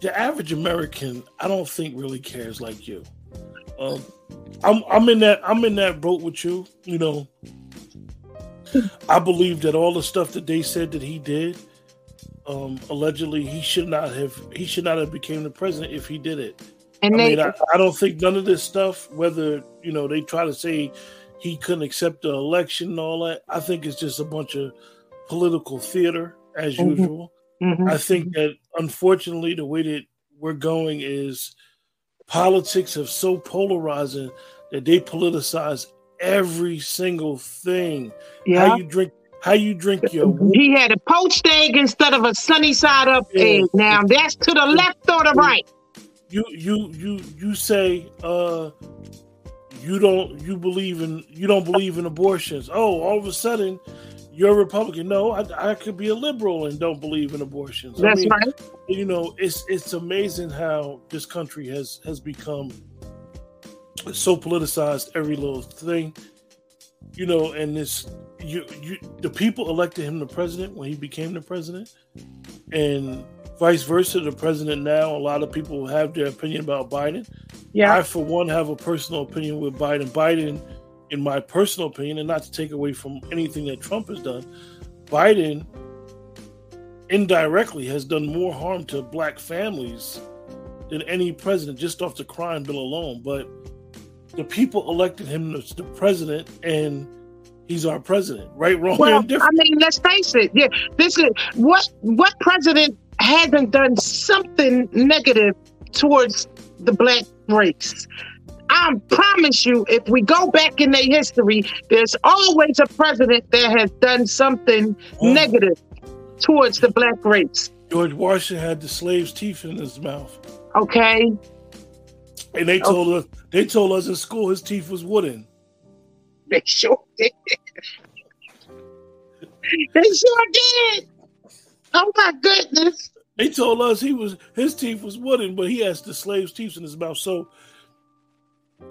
the 0.00 0.16
average 0.18 0.52
American, 0.52 1.22
I 1.40 1.48
don't 1.48 1.68
think 1.68 1.94
really 1.96 2.18
cares 2.18 2.60
like 2.60 2.86
you. 2.86 3.02
Um, 3.78 4.02
I'm 4.62 4.82
I'm 4.90 5.08
in 5.08 5.18
that 5.20 5.40
I'm 5.42 5.64
in 5.64 5.74
that 5.76 6.00
boat 6.00 6.20
with 6.20 6.44
you. 6.44 6.66
You 6.84 6.98
know, 6.98 7.28
I 9.08 9.18
believe 9.18 9.62
that 9.62 9.74
all 9.74 9.94
the 9.94 10.02
stuff 10.02 10.32
that 10.32 10.46
they 10.46 10.62
said 10.62 10.92
that 10.92 11.02
he 11.02 11.18
did, 11.18 11.58
um, 12.46 12.78
allegedly, 12.90 13.44
he 13.44 13.60
should 13.62 13.88
not 13.88 14.12
have 14.12 14.38
he 14.54 14.66
should 14.66 14.84
not 14.84 14.98
have 14.98 15.10
became 15.10 15.42
the 15.42 15.50
president 15.50 15.92
if 15.92 16.06
he 16.06 16.18
did 16.18 16.38
it. 16.38 16.60
And 17.02 17.14
I 17.14 17.18
they, 17.18 17.36
mean, 17.36 17.40
I, 17.40 17.52
I 17.72 17.76
don't 17.76 17.96
think 17.96 18.20
none 18.20 18.36
of 18.36 18.44
this 18.44 18.62
stuff, 18.62 19.10
whether 19.12 19.62
you 19.82 19.92
know 19.92 20.08
they 20.08 20.20
try 20.20 20.44
to 20.44 20.54
say 20.54 20.92
he 21.38 21.56
couldn't 21.56 21.82
accept 21.82 22.22
the 22.22 22.30
election 22.30 22.90
and 22.90 23.00
all 23.00 23.24
that, 23.24 23.42
I 23.48 23.60
think 23.60 23.84
it's 23.84 23.98
just 23.98 24.20
a 24.20 24.24
bunch 24.24 24.54
of 24.54 24.72
political 25.28 25.78
theater 25.78 26.36
as 26.56 26.76
mm-hmm. 26.76 26.90
usual. 26.90 27.32
Mm-hmm. 27.62 27.88
I 27.88 27.98
think 27.98 28.32
that 28.34 28.54
unfortunately, 28.76 29.54
the 29.54 29.66
way 29.66 29.82
that 29.82 30.04
we're 30.38 30.52
going 30.52 31.00
is 31.02 31.54
politics 32.26 32.94
have 32.94 33.08
so 33.08 33.38
polarizing 33.38 34.30
that 34.70 34.84
they 34.84 35.00
politicize 35.00 35.86
every 36.20 36.78
single 36.78 37.36
thing. 37.36 38.12
Yeah. 38.46 38.68
How 38.68 38.76
you 38.76 38.84
drink 38.84 39.12
how 39.44 39.52
you 39.52 39.74
drink 39.74 40.10
your 40.10 40.34
He 40.54 40.72
had 40.72 40.90
a 40.90 40.96
poached 40.96 41.46
egg 41.46 41.76
instead 41.76 42.14
of 42.14 42.24
a 42.24 42.34
sunny 42.34 42.72
side 42.72 43.08
up 43.08 43.28
yeah. 43.30 43.44
egg. 43.44 43.64
Now 43.74 44.02
that's 44.02 44.36
to 44.36 44.52
the 44.52 44.64
left 44.64 45.10
or 45.10 45.22
the 45.22 45.34
right. 45.36 45.70
You 46.30 46.44
you 46.48 46.88
you 46.92 47.20
you 47.36 47.54
say 47.54 48.10
uh 48.22 48.70
you 49.82 49.98
don't 49.98 50.40
you 50.40 50.56
believe 50.56 51.02
in 51.02 51.22
you 51.28 51.46
don't 51.46 51.64
believe 51.64 51.98
in 51.98 52.06
abortions. 52.06 52.70
Oh, 52.72 53.02
all 53.02 53.18
of 53.18 53.26
a 53.26 53.34
sudden 53.34 53.78
you're 54.32 54.52
a 54.52 54.54
Republican. 54.54 55.08
No, 55.08 55.32
I, 55.32 55.72
I 55.72 55.74
could 55.74 55.98
be 55.98 56.08
a 56.08 56.14
liberal 56.14 56.64
and 56.64 56.80
don't 56.80 56.98
believe 56.98 57.34
in 57.34 57.42
abortions. 57.42 58.00
That's 58.00 58.20
I 58.20 58.22
mean, 58.22 58.30
right. 58.30 58.60
You 58.88 59.04
know, 59.04 59.34
it's 59.36 59.62
it's 59.68 59.92
amazing 59.92 60.48
how 60.48 61.02
this 61.10 61.26
country 61.26 61.68
has 61.68 62.00
has 62.06 62.18
become 62.18 62.70
so 64.10 64.38
politicized. 64.38 65.10
Every 65.14 65.36
little 65.36 65.60
thing, 65.60 66.16
you 67.12 67.26
know, 67.26 67.52
and 67.52 67.76
this 67.76 68.06
you 68.44 68.66
you 68.82 68.98
the 69.20 69.30
people 69.30 69.70
elected 69.70 70.04
him 70.04 70.18
the 70.18 70.26
president 70.26 70.74
when 70.74 70.88
he 70.88 70.94
became 70.94 71.32
the 71.32 71.40
president, 71.40 71.94
and 72.72 73.24
vice 73.58 73.82
versa. 73.82 74.20
The 74.20 74.32
president 74.32 74.82
now, 74.82 75.16
a 75.16 75.18
lot 75.18 75.42
of 75.42 75.50
people 75.50 75.86
have 75.86 76.14
their 76.14 76.26
opinion 76.26 76.60
about 76.62 76.90
Biden. 76.90 77.28
Yeah, 77.72 77.96
I 77.96 78.02
for 78.02 78.24
one 78.24 78.48
have 78.48 78.68
a 78.68 78.76
personal 78.76 79.22
opinion 79.22 79.60
with 79.60 79.74
Biden. 79.74 80.08
Biden 80.08 80.60
in 81.10 81.20
my 81.20 81.40
personal 81.40 81.88
opinion, 81.88 82.18
and 82.18 82.28
not 82.28 82.42
to 82.42 82.50
take 82.50 82.72
away 82.72 82.92
from 82.92 83.20
anything 83.30 83.66
that 83.66 83.80
Trump 83.80 84.08
has 84.08 84.20
done, 84.20 84.44
Biden 85.06 85.66
indirectly 87.10 87.86
has 87.86 88.04
done 88.04 88.26
more 88.26 88.52
harm 88.52 88.84
to 88.86 89.02
black 89.02 89.38
families 89.38 90.20
than 90.88 91.02
any 91.02 91.32
president 91.32 91.78
just 91.78 92.02
off 92.02 92.16
the 92.16 92.24
crime 92.24 92.62
bill 92.62 92.78
alone. 92.78 93.22
But 93.22 93.48
the 94.32 94.44
people 94.44 94.90
elected 94.90 95.26
him 95.26 95.54
as 95.54 95.70
the 95.70 95.84
president, 95.84 96.48
and 96.62 97.08
he's 97.68 97.86
our 97.86 98.00
president. 98.00 98.50
Right, 98.54 98.78
wrong, 98.78 98.98
well, 98.98 99.24
I 99.28 99.48
mean, 99.52 99.78
let's 99.78 99.98
face 99.98 100.34
it. 100.34 100.50
Yeah, 100.54 100.68
this 100.96 101.18
is 101.18 101.30
what 101.54 101.88
what 102.00 102.38
president 102.40 102.98
hasn't 103.20 103.70
done 103.70 103.96
something 103.96 104.88
negative 104.92 105.54
towards 105.92 106.48
the 106.80 106.92
black 106.92 107.24
race. 107.48 108.06
I 108.70 108.94
promise 109.08 109.66
you, 109.66 109.84
if 109.88 110.08
we 110.08 110.22
go 110.22 110.50
back 110.50 110.80
in 110.80 110.90
their 110.90 111.04
history, 111.04 111.62
there's 111.90 112.16
always 112.24 112.78
a 112.78 112.86
president 112.86 113.50
that 113.50 113.78
has 113.78 113.90
done 113.92 114.26
something 114.26 114.96
oh. 115.20 115.32
negative 115.32 115.80
towards 116.38 116.80
the 116.80 116.90
black 116.90 117.24
race. 117.24 117.70
George 117.90 118.12
Washington 118.12 118.66
had 118.66 118.80
the 118.80 118.88
slave's 118.88 119.32
teeth 119.32 119.64
in 119.64 119.76
his 119.76 120.00
mouth. 120.00 120.60
Okay. 120.74 121.30
And 122.54 122.68
they 122.68 122.80
told 122.80 123.08
okay. 123.08 123.28
us 123.28 123.44
they 123.50 123.66
told 123.66 123.92
us 123.92 124.08
in 124.08 124.16
school 124.16 124.48
his 124.48 124.62
teeth 124.62 124.90
was 124.90 125.04
wooden. 125.04 125.46
They 126.48 126.62
sure 126.64 127.02
did. 127.18 127.32
they 129.94 130.02
sure 130.02 130.46
did. 130.52 131.08
Oh 131.94 132.12
my 132.16 132.32
goodness. 132.40 133.10
They 133.36 133.50
told 133.50 133.80
us 133.80 134.00
he 134.00 134.12
was 134.12 134.36
his 134.54 134.74
teeth 134.74 135.02
was 135.02 135.18
wooden, 135.18 135.56
but 135.56 135.68
he 135.68 135.80
has 135.80 136.02
the 136.02 136.14
slave's 136.14 136.52
teeth 136.52 136.76
in 136.76 136.82
his 136.82 136.96
mouth. 136.96 137.18
So 137.18 137.48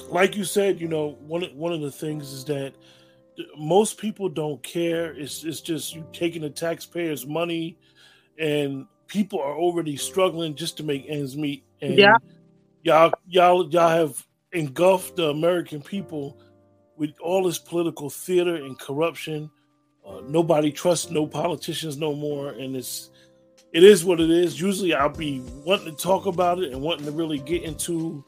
like 0.09 0.35
you 0.35 0.43
said, 0.43 0.79
you 0.79 0.87
know, 0.87 1.17
one 1.21 1.43
one 1.55 1.73
of 1.73 1.81
the 1.81 1.91
things 1.91 2.31
is 2.31 2.45
that 2.45 2.73
most 3.57 3.97
people 3.97 4.29
don't 4.29 4.61
care. 4.63 5.13
It's 5.13 5.43
it's 5.43 5.61
just 5.61 5.95
you 5.95 6.05
taking 6.13 6.41
the 6.41 6.49
taxpayers' 6.49 7.25
money, 7.25 7.77
and 8.37 8.85
people 9.07 9.39
are 9.39 9.55
already 9.55 9.95
struggling 9.97 10.55
just 10.55 10.77
to 10.77 10.83
make 10.83 11.05
ends 11.07 11.37
meet. 11.37 11.63
And 11.81 11.97
yeah, 11.97 12.15
y'all 12.83 13.11
y'all 13.27 13.69
y'all 13.69 13.89
have 13.89 14.25
engulfed 14.51 15.15
the 15.15 15.29
American 15.29 15.81
people 15.81 16.37
with 17.03 17.19
all 17.19 17.43
this 17.43 17.59
political 17.59 18.09
theater 18.09 18.55
and 18.55 18.79
corruption. 18.79 19.51
Uh, 20.07 20.21
nobody 20.25 20.71
trusts 20.71 21.11
no 21.11 21.27
politicians 21.27 21.97
no 21.97 22.15
more, 22.15 22.51
and 22.51 22.77
it's 22.77 23.09
it 23.73 23.83
is 23.83 24.05
what 24.05 24.21
it 24.21 24.29
is. 24.29 24.61
Usually, 24.61 24.93
I'll 24.93 25.09
be 25.09 25.41
wanting 25.65 25.93
to 25.93 26.01
talk 26.01 26.27
about 26.27 26.59
it 26.59 26.71
and 26.71 26.81
wanting 26.81 27.05
to 27.05 27.11
really 27.11 27.39
get 27.39 27.63
into 27.63 28.23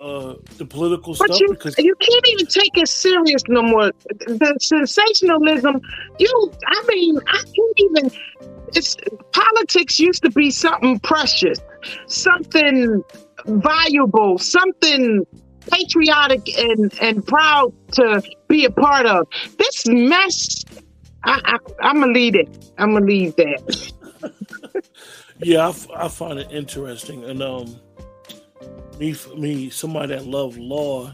uh, 0.00 0.34
the 0.58 0.64
political 0.64 1.16
but 1.16 1.26
stuff 1.26 1.40
you, 1.40 1.48
because 1.48 1.76
you 1.76 1.92
can't 1.96 2.28
even 2.28 2.46
take 2.46 2.70
it 2.76 2.88
serious 2.88 3.42
no 3.48 3.62
more. 3.62 3.90
The 4.26 4.56
sensationalism, 4.60 5.80
you, 6.20 6.52
I 6.68 6.84
mean, 6.86 7.18
I 7.26 7.42
can't 7.56 7.78
even. 7.78 8.10
It's 8.74 8.96
politics 9.32 9.98
used 9.98 10.22
to 10.22 10.30
be 10.30 10.52
something 10.52 11.00
precious, 11.00 11.58
something 12.06 13.02
valuable, 13.46 14.38
something 14.38 15.26
patriotic 15.70 16.58
and 16.58 16.92
and 17.00 17.26
proud 17.26 17.72
to 17.92 18.22
be 18.48 18.64
a 18.64 18.70
part 18.70 19.06
of. 19.06 19.26
This 19.58 19.86
mess, 19.86 20.64
I, 21.24 21.58
I, 21.82 21.90
am 21.90 22.00
gonna 22.00 22.12
leave 22.12 22.34
it. 22.34 22.72
I'm 22.78 22.92
gonna 22.92 23.06
leave 23.06 23.36
that. 23.36 23.92
yeah, 25.38 25.68
I, 25.68 26.04
I 26.04 26.08
find 26.08 26.38
it 26.38 26.50
interesting, 26.50 27.24
and 27.24 27.42
um 27.42 27.80
me 28.98 29.14
me 29.36 29.70
somebody 29.70 30.14
that 30.14 30.26
love 30.26 30.56
law 30.58 31.12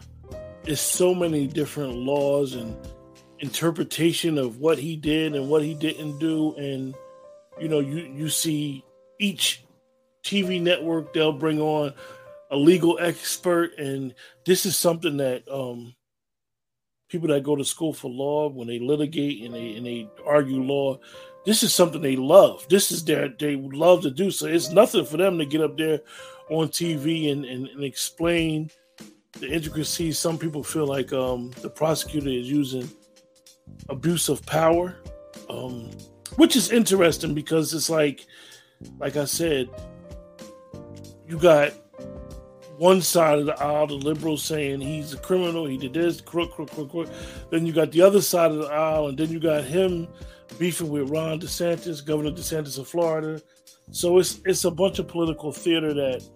it's 0.67 0.81
so 0.81 1.14
many 1.14 1.47
different 1.47 1.95
laws 1.95 2.55
and 2.55 2.75
interpretation 3.40 4.38
of 4.38 4.59
what 4.59 4.79
he 4.79 4.97
did 4.97 5.35
and 5.35 5.49
what 5.51 5.62
he 5.62 5.75
didn't 5.75 6.19
do 6.19 6.55
and 6.57 6.95
you 7.61 7.69
know 7.69 7.81
you 7.81 7.99
you 8.14 8.29
see 8.29 8.83
each 9.19 9.62
TV 10.23 10.61
network 10.61 11.12
they'll 11.12 11.33
bring 11.33 11.61
on 11.61 11.93
a 12.55 12.57
legal 12.57 12.99
expert 13.01 13.77
and 13.79 14.14
this 14.47 14.64
is 14.64 14.77
something 14.77 15.17
that 15.17 15.43
um 15.51 15.95
people 17.09 17.29
that 17.29 17.43
go 17.43 17.57
to 17.57 17.64
school 17.64 17.93
for 17.93 18.11
law 18.11 18.49
when 18.49 18.69
they 18.69 18.79
litigate 18.79 19.45
and 19.45 19.55
they 19.55 19.75
and 19.77 19.85
they 19.87 20.09
argue 20.27 20.62
law 20.62 20.99
this 21.45 21.62
is 21.62 21.75
something 21.75 22.01
they 22.01 22.17
love. 22.17 22.67
This 22.71 22.90
is 22.90 23.05
their 23.05 23.29
they 23.29 23.57
love 23.57 24.01
to 24.05 24.11
do. 24.11 24.31
So 24.31 24.47
it's 24.47 24.71
nothing 24.71 25.05
for 25.05 25.19
them 25.19 25.37
to 25.37 25.45
get 25.45 25.61
up 25.61 25.77
there 25.77 26.01
on 26.51 26.69
tv 26.69 27.33
and, 27.33 27.45
and, 27.45 27.69
and 27.69 27.85
explain 27.85 28.71
the 29.33 29.49
intricacies 29.51 30.19
some 30.19 30.38
people 30.38 30.62
feel 30.62 30.87
like 30.87 31.12
um, 31.12 31.51
the 31.62 31.71
prosecutor 31.71 32.29
is 32.29 32.51
using 32.51 32.88
abuse 33.88 34.29
of 34.29 34.45
power 34.45 34.97
um, 35.49 35.90
which 36.37 36.55
is 36.55 36.71
interesting 36.71 37.35
because 37.35 37.73
it's 37.73 37.88
like 37.88 38.27
like 38.99 39.17
i 39.17 39.25
said 39.25 39.69
you 41.27 41.38
got 41.38 41.73
one 42.79 43.01
side 43.01 43.39
of 43.39 43.47
the 43.47 43.61
aisle, 43.63 43.87
the 43.87 43.95
liberals 43.95 44.45
saying 44.45 44.81
he's 44.81 45.13
a 45.13 45.19
criminal, 45.19 45.67
he 45.67 45.77
did 45.77 45.95
this, 45.95 46.21
crook, 46.21 46.53
crook, 46.53 46.71
crook, 46.71 46.91
crook. 46.91 47.09
Then 47.51 47.67
you 47.67 47.73
got 47.73 47.93
the 47.93 48.03
other 48.03 48.21
side 48.21 48.51
of 48.51 48.59
the 48.59 48.67
aisle, 48.67 49.09
and 49.09 49.19
then 49.19 49.31
you 49.31 49.41
got 49.41 49.65
him 49.65 50.09
beefing 50.59 50.89
with 50.89 51.11
Ron 51.11 51.41
DeSantis, 51.41 52.05
Governor 52.05 52.31
DeSantis 52.31 52.79
of 52.79 52.89
Florida. 52.89 53.41
So 53.91 54.19
it's 54.19 54.41
it's 54.45 54.65
a 54.65 54.71
bunch 54.71 54.99
of 54.99 55.09
political 55.09 55.53
theater 55.53 55.93
that 55.95 56.27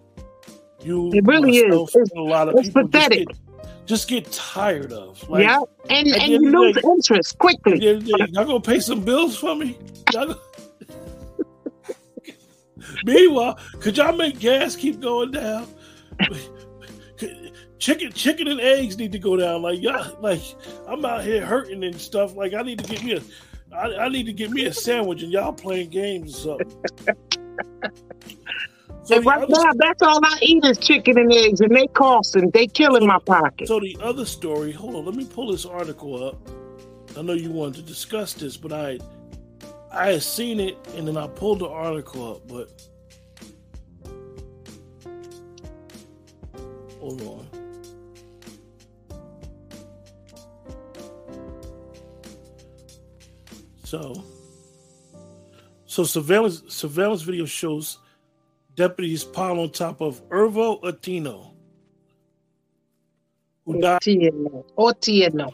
you 0.81 1.11
it 1.13 1.25
really 1.25 1.57
is. 1.57 1.95
It's, 1.95 2.11
a 2.11 2.19
lot 2.19 2.47
of 2.47 2.55
it's 2.55 2.67
people 2.67 2.87
pathetic. 2.87 3.27
Just 3.27 3.39
get, 3.39 3.85
just 3.85 4.07
get 4.07 4.31
tired 4.31 4.93
of. 4.93 5.27
Like, 5.29 5.43
yeah, 5.43 5.61
and, 5.89 6.07
and 6.07 6.31
you 6.31 6.51
lose 6.51 6.75
day, 6.75 6.81
interest 6.83 7.37
quickly. 7.39 7.79
Day, 7.79 7.99
y'all 8.03 8.45
gonna 8.45 8.61
pay 8.61 8.79
some 8.79 9.03
bills 9.03 9.37
for 9.37 9.55
me? 9.55 9.77
Meanwhile, 13.03 13.59
could 13.79 13.97
y'all 13.97 14.15
make 14.15 14.39
gas 14.39 14.75
keep 14.75 14.99
going 14.99 15.31
down? 15.31 15.67
Chicken 17.79 18.11
chicken 18.11 18.47
and 18.47 18.59
eggs 18.59 18.97
need 18.97 19.11
to 19.11 19.19
go 19.19 19.35
down. 19.35 19.61
Like 19.61 19.81
yeah, 19.81 20.09
like 20.19 20.41
I'm 20.87 21.03
out 21.05 21.23
here 21.23 21.45
hurting 21.45 21.83
and 21.83 21.99
stuff. 21.99 22.35
Like 22.35 22.53
I 22.53 22.61
need 22.61 22.79
to 22.79 22.85
get 22.85 23.03
me 23.03 23.13
a 23.13 23.21
I, 23.75 24.05
I 24.05 24.09
need 24.09 24.25
to 24.25 24.33
get 24.33 24.51
me 24.51 24.65
a 24.65 24.73
sandwich 24.73 25.23
and 25.23 25.31
y'all 25.31 25.53
playing 25.53 25.89
games 25.89 26.45
or 26.45 26.59
something. 26.59 26.83
so 29.03 29.21
right 29.21 29.43
other, 29.43 29.47
now, 29.49 29.71
that's 29.75 30.01
all 30.01 30.19
I 30.23 30.37
eat 30.41 30.65
is 30.65 30.77
chicken 30.79 31.17
and 31.17 31.31
eggs, 31.31 31.61
and 31.61 31.75
they 31.75 31.87
costing, 31.87 32.49
they 32.49 32.67
killing 32.67 33.01
so, 33.01 33.07
my 33.07 33.19
pocket. 33.19 33.67
So 33.67 33.79
the 33.79 33.97
other 34.01 34.25
story, 34.25 34.71
hold 34.71 34.95
on, 34.95 35.05
let 35.05 35.15
me 35.15 35.25
pull 35.25 35.51
this 35.51 35.65
article 35.65 36.27
up. 36.27 36.49
I 37.17 37.21
know 37.21 37.33
you 37.33 37.51
wanted 37.51 37.75
to 37.75 37.81
discuss 37.83 38.33
this, 38.33 38.57
but 38.57 38.73
I 38.73 38.99
I 39.91 40.13
had 40.13 40.23
seen 40.23 40.59
it 40.59 40.77
and 40.95 41.07
then 41.07 41.17
I 41.17 41.27
pulled 41.27 41.59
the 41.59 41.69
article 41.69 42.35
up, 42.35 42.47
but 42.47 42.88
Hold 47.09 47.21
on. 47.23 47.47
So, 53.83 54.23
so 55.87 56.03
surveillance 56.03 56.61
surveillance 56.67 57.23
video 57.23 57.45
shows 57.45 57.97
deputies 58.75 59.23
pile 59.23 59.59
on 59.59 59.71
top 59.71 60.01
of 60.01 60.21
Irvo 60.29 60.79
Otieno, 60.83 61.53
who 63.65 63.81
died. 63.81 64.01
Otieno. 64.01 65.51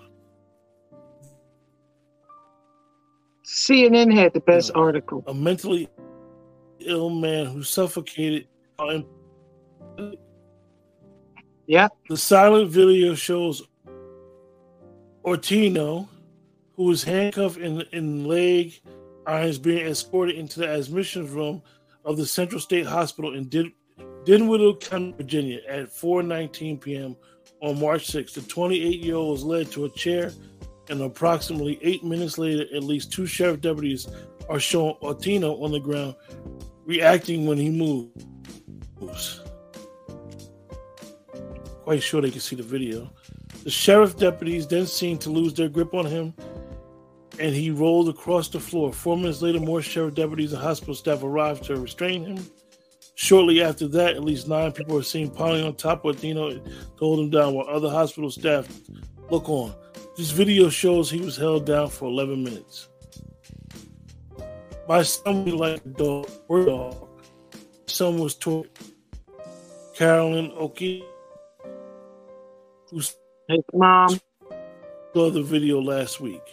CNN 3.45 4.13
had 4.13 4.33
the 4.33 4.41
best 4.41 4.71
article. 4.75 5.23
A 5.27 5.33
mentally 5.33 5.87
ill 6.81 7.09
man 7.09 7.45
who 7.45 7.63
suffocated 7.63 8.47
yeah. 11.67 11.87
The 12.09 12.17
silent 12.17 12.69
video 12.69 13.15
shows 13.15 13.63
Otieno, 15.23 16.07
who 16.75 16.91
is 16.91 17.03
handcuffed 17.03 17.57
in, 17.57 17.81
in 17.91 18.25
leg 18.25 18.79
uh, 18.85 18.91
irons, 19.31 19.57
being 19.57 19.87
escorted 19.87 20.35
into 20.35 20.59
the 20.59 20.71
admissions 20.71 21.31
room 21.31 21.61
of 22.03 22.17
the 22.17 22.25
Central 22.25 22.61
State 22.61 22.85
Hospital 22.85 23.33
in 23.33 23.49
Din- 23.49 23.73
Dinwiddie 24.25 24.77
County, 24.81 25.13
Virginia, 25.17 25.59
at 25.67 25.89
4:19 25.89 26.79
p.m. 26.79 27.15
on 27.61 27.79
March 27.79 28.05
6. 28.07 28.33
The 28.33 28.41
28-year-old 28.41 29.31
was 29.31 29.43
led 29.43 29.71
to 29.71 29.85
a 29.85 29.89
chair, 29.89 30.31
and 30.89 31.01
approximately 31.01 31.79
eight 31.81 32.03
minutes 32.03 32.37
later, 32.37 32.65
at 32.75 32.83
least 32.83 33.11
two 33.11 33.25
sheriff 33.25 33.61
deputies 33.61 34.07
are 34.47 34.59
showing 34.59 34.95
Otieno 35.01 35.61
on 35.63 35.71
the 35.71 35.79
ground, 35.79 36.15
reacting 36.85 37.47
when 37.47 37.57
he 37.57 37.69
moves 37.71 39.41
quite 41.85 42.01
sure 42.01 42.19
they 42.19 42.31
can 42.31 42.39
see 42.39 42.55
the 42.55 42.63
video. 42.63 43.07
The 43.63 43.69
sheriff 43.69 44.17
deputies 44.17 44.65
then 44.65 44.87
seemed 44.87 45.21
to 45.21 45.29
lose 45.29 45.53
their 45.53 45.69
grip 45.69 45.93
on 45.93 46.07
him, 46.07 46.33
and 47.39 47.55
he 47.55 47.69
rolled 47.69 48.09
across 48.09 48.49
the 48.49 48.59
floor. 48.59 48.91
Four 48.91 49.17
minutes 49.17 49.43
later, 49.43 49.59
more 49.59 49.83
sheriff 49.83 50.15
deputies 50.15 50.51
and 50.51 50.63
hospital 50.63 50.95
staff 50.95 51.21
arrived 51.21 51.65
to 51.65 51.75
restrain 51.79 52.25
him. 52.25 52.43
Shortly 53.13 53.61
after 53.61 53.87
that, 53.89 54.15
at 54.15 54.23
least 54.23 54.47
nine 54.47 54.71
people 54.71 54.95
were 54.95 55.03
seen 55.03 55.29
piling 55.29 55.63
on 55.63 55.75
top 55.75 56.03
of 56.05 56.19
Dino 56.19 56.49
to 56.49 56.61
hold 56.97 57.19
him 57.19 57.29
down, 57.29 57.53
while 57.53 57.67
other 57.67 57.91
hospital 57.91 58.31
staff 58.31 58.67
look 59.29 59.47
on. 59.47 59.71
This 60.17 60.31
video 60.31 60.69
shows 60.69 61.11
he 61.11 61.21
was 61.21 61.37
held 61.37 61.67
down 61.67 61.89
for 61.89 62.05
11 62.05 62.43
minutes. 62.43 62.89
My 64.89 65.03
son 65.03 65.45
was 65.45 65.53
like 65.53 65.85
a 65.85 65.89
dog, 65.89 66.29
dog. 66.49 67.09
Son 67.85 68.17
was 68.17 68.33
tortured. 68.33 68.71
Caroline 69.93 70.49
Ouko 70.59 71.14
who's 72.91 73.15
hey, 73.47 73.61
mom 73.73 74.19
saw 75.13 75.29
the 75.29 75.43
video 75.43 75.81
last 75.81 76.19
week. 76.19 76.43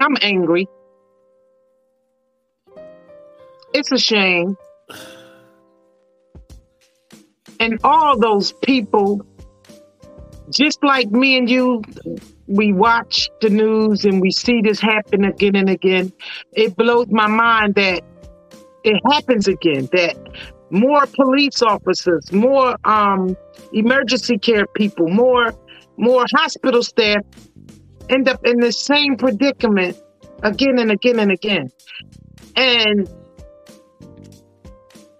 I'm 0.00 0.16
angry. 0.22 0.66
It's 3.74 3.92
a 3.92 3.98
shame. 3.98 4.56
And 7.60 7.78
all 7.84 8.18
those 8.18 8.52
people, 8.52 9.26
just 10.50 10.82
like 10.82 11.10
me 11.10 11.36
and 11.36 11.50
you, 11.50 11.82
we 12.50 12.72
watch 12.72 13.30
the 13.40 13.48
news 13.48 14.04
and 14.04 14.20
we 14.20 14.32
see 14.32 14.60
this 14.60 14.80
happen 14.80 15.24
again 15.24 15.54
and 15.54 15.70
again, 15.70 16.12
it 16.52 16.76
blows 16.76 17.06
my 17.10 17.28
mind 17.28 17.76
that 17.76 18.02
it 18.82 19.00
happens 19.10 19.46
again, 19.46 19.88
that 19.92 20.16
more 20.70 21.06
police 21.06 21.62
officers, 21.62 22.32
more 22.32 22.76
um, 22.84 23.36
emergency 23.72 24.36
care 24.36 24.66
people, 24.74 25.08
more 25.08 25.54
more 25.96 26.24
hospital 26.34 26.82
staff 26.82 27.22
end 28.08 28.28
up 28.28 28.44
in 28.44 28.58
the 28.58 28.72
same 28.72 29.16
predicament 29.16 29.96
again 30.42 30.78
and 30.78 30.90
again 30.90 31.18
and 31.20 31.30
again. 31.30 31.70
And 32.56 33.08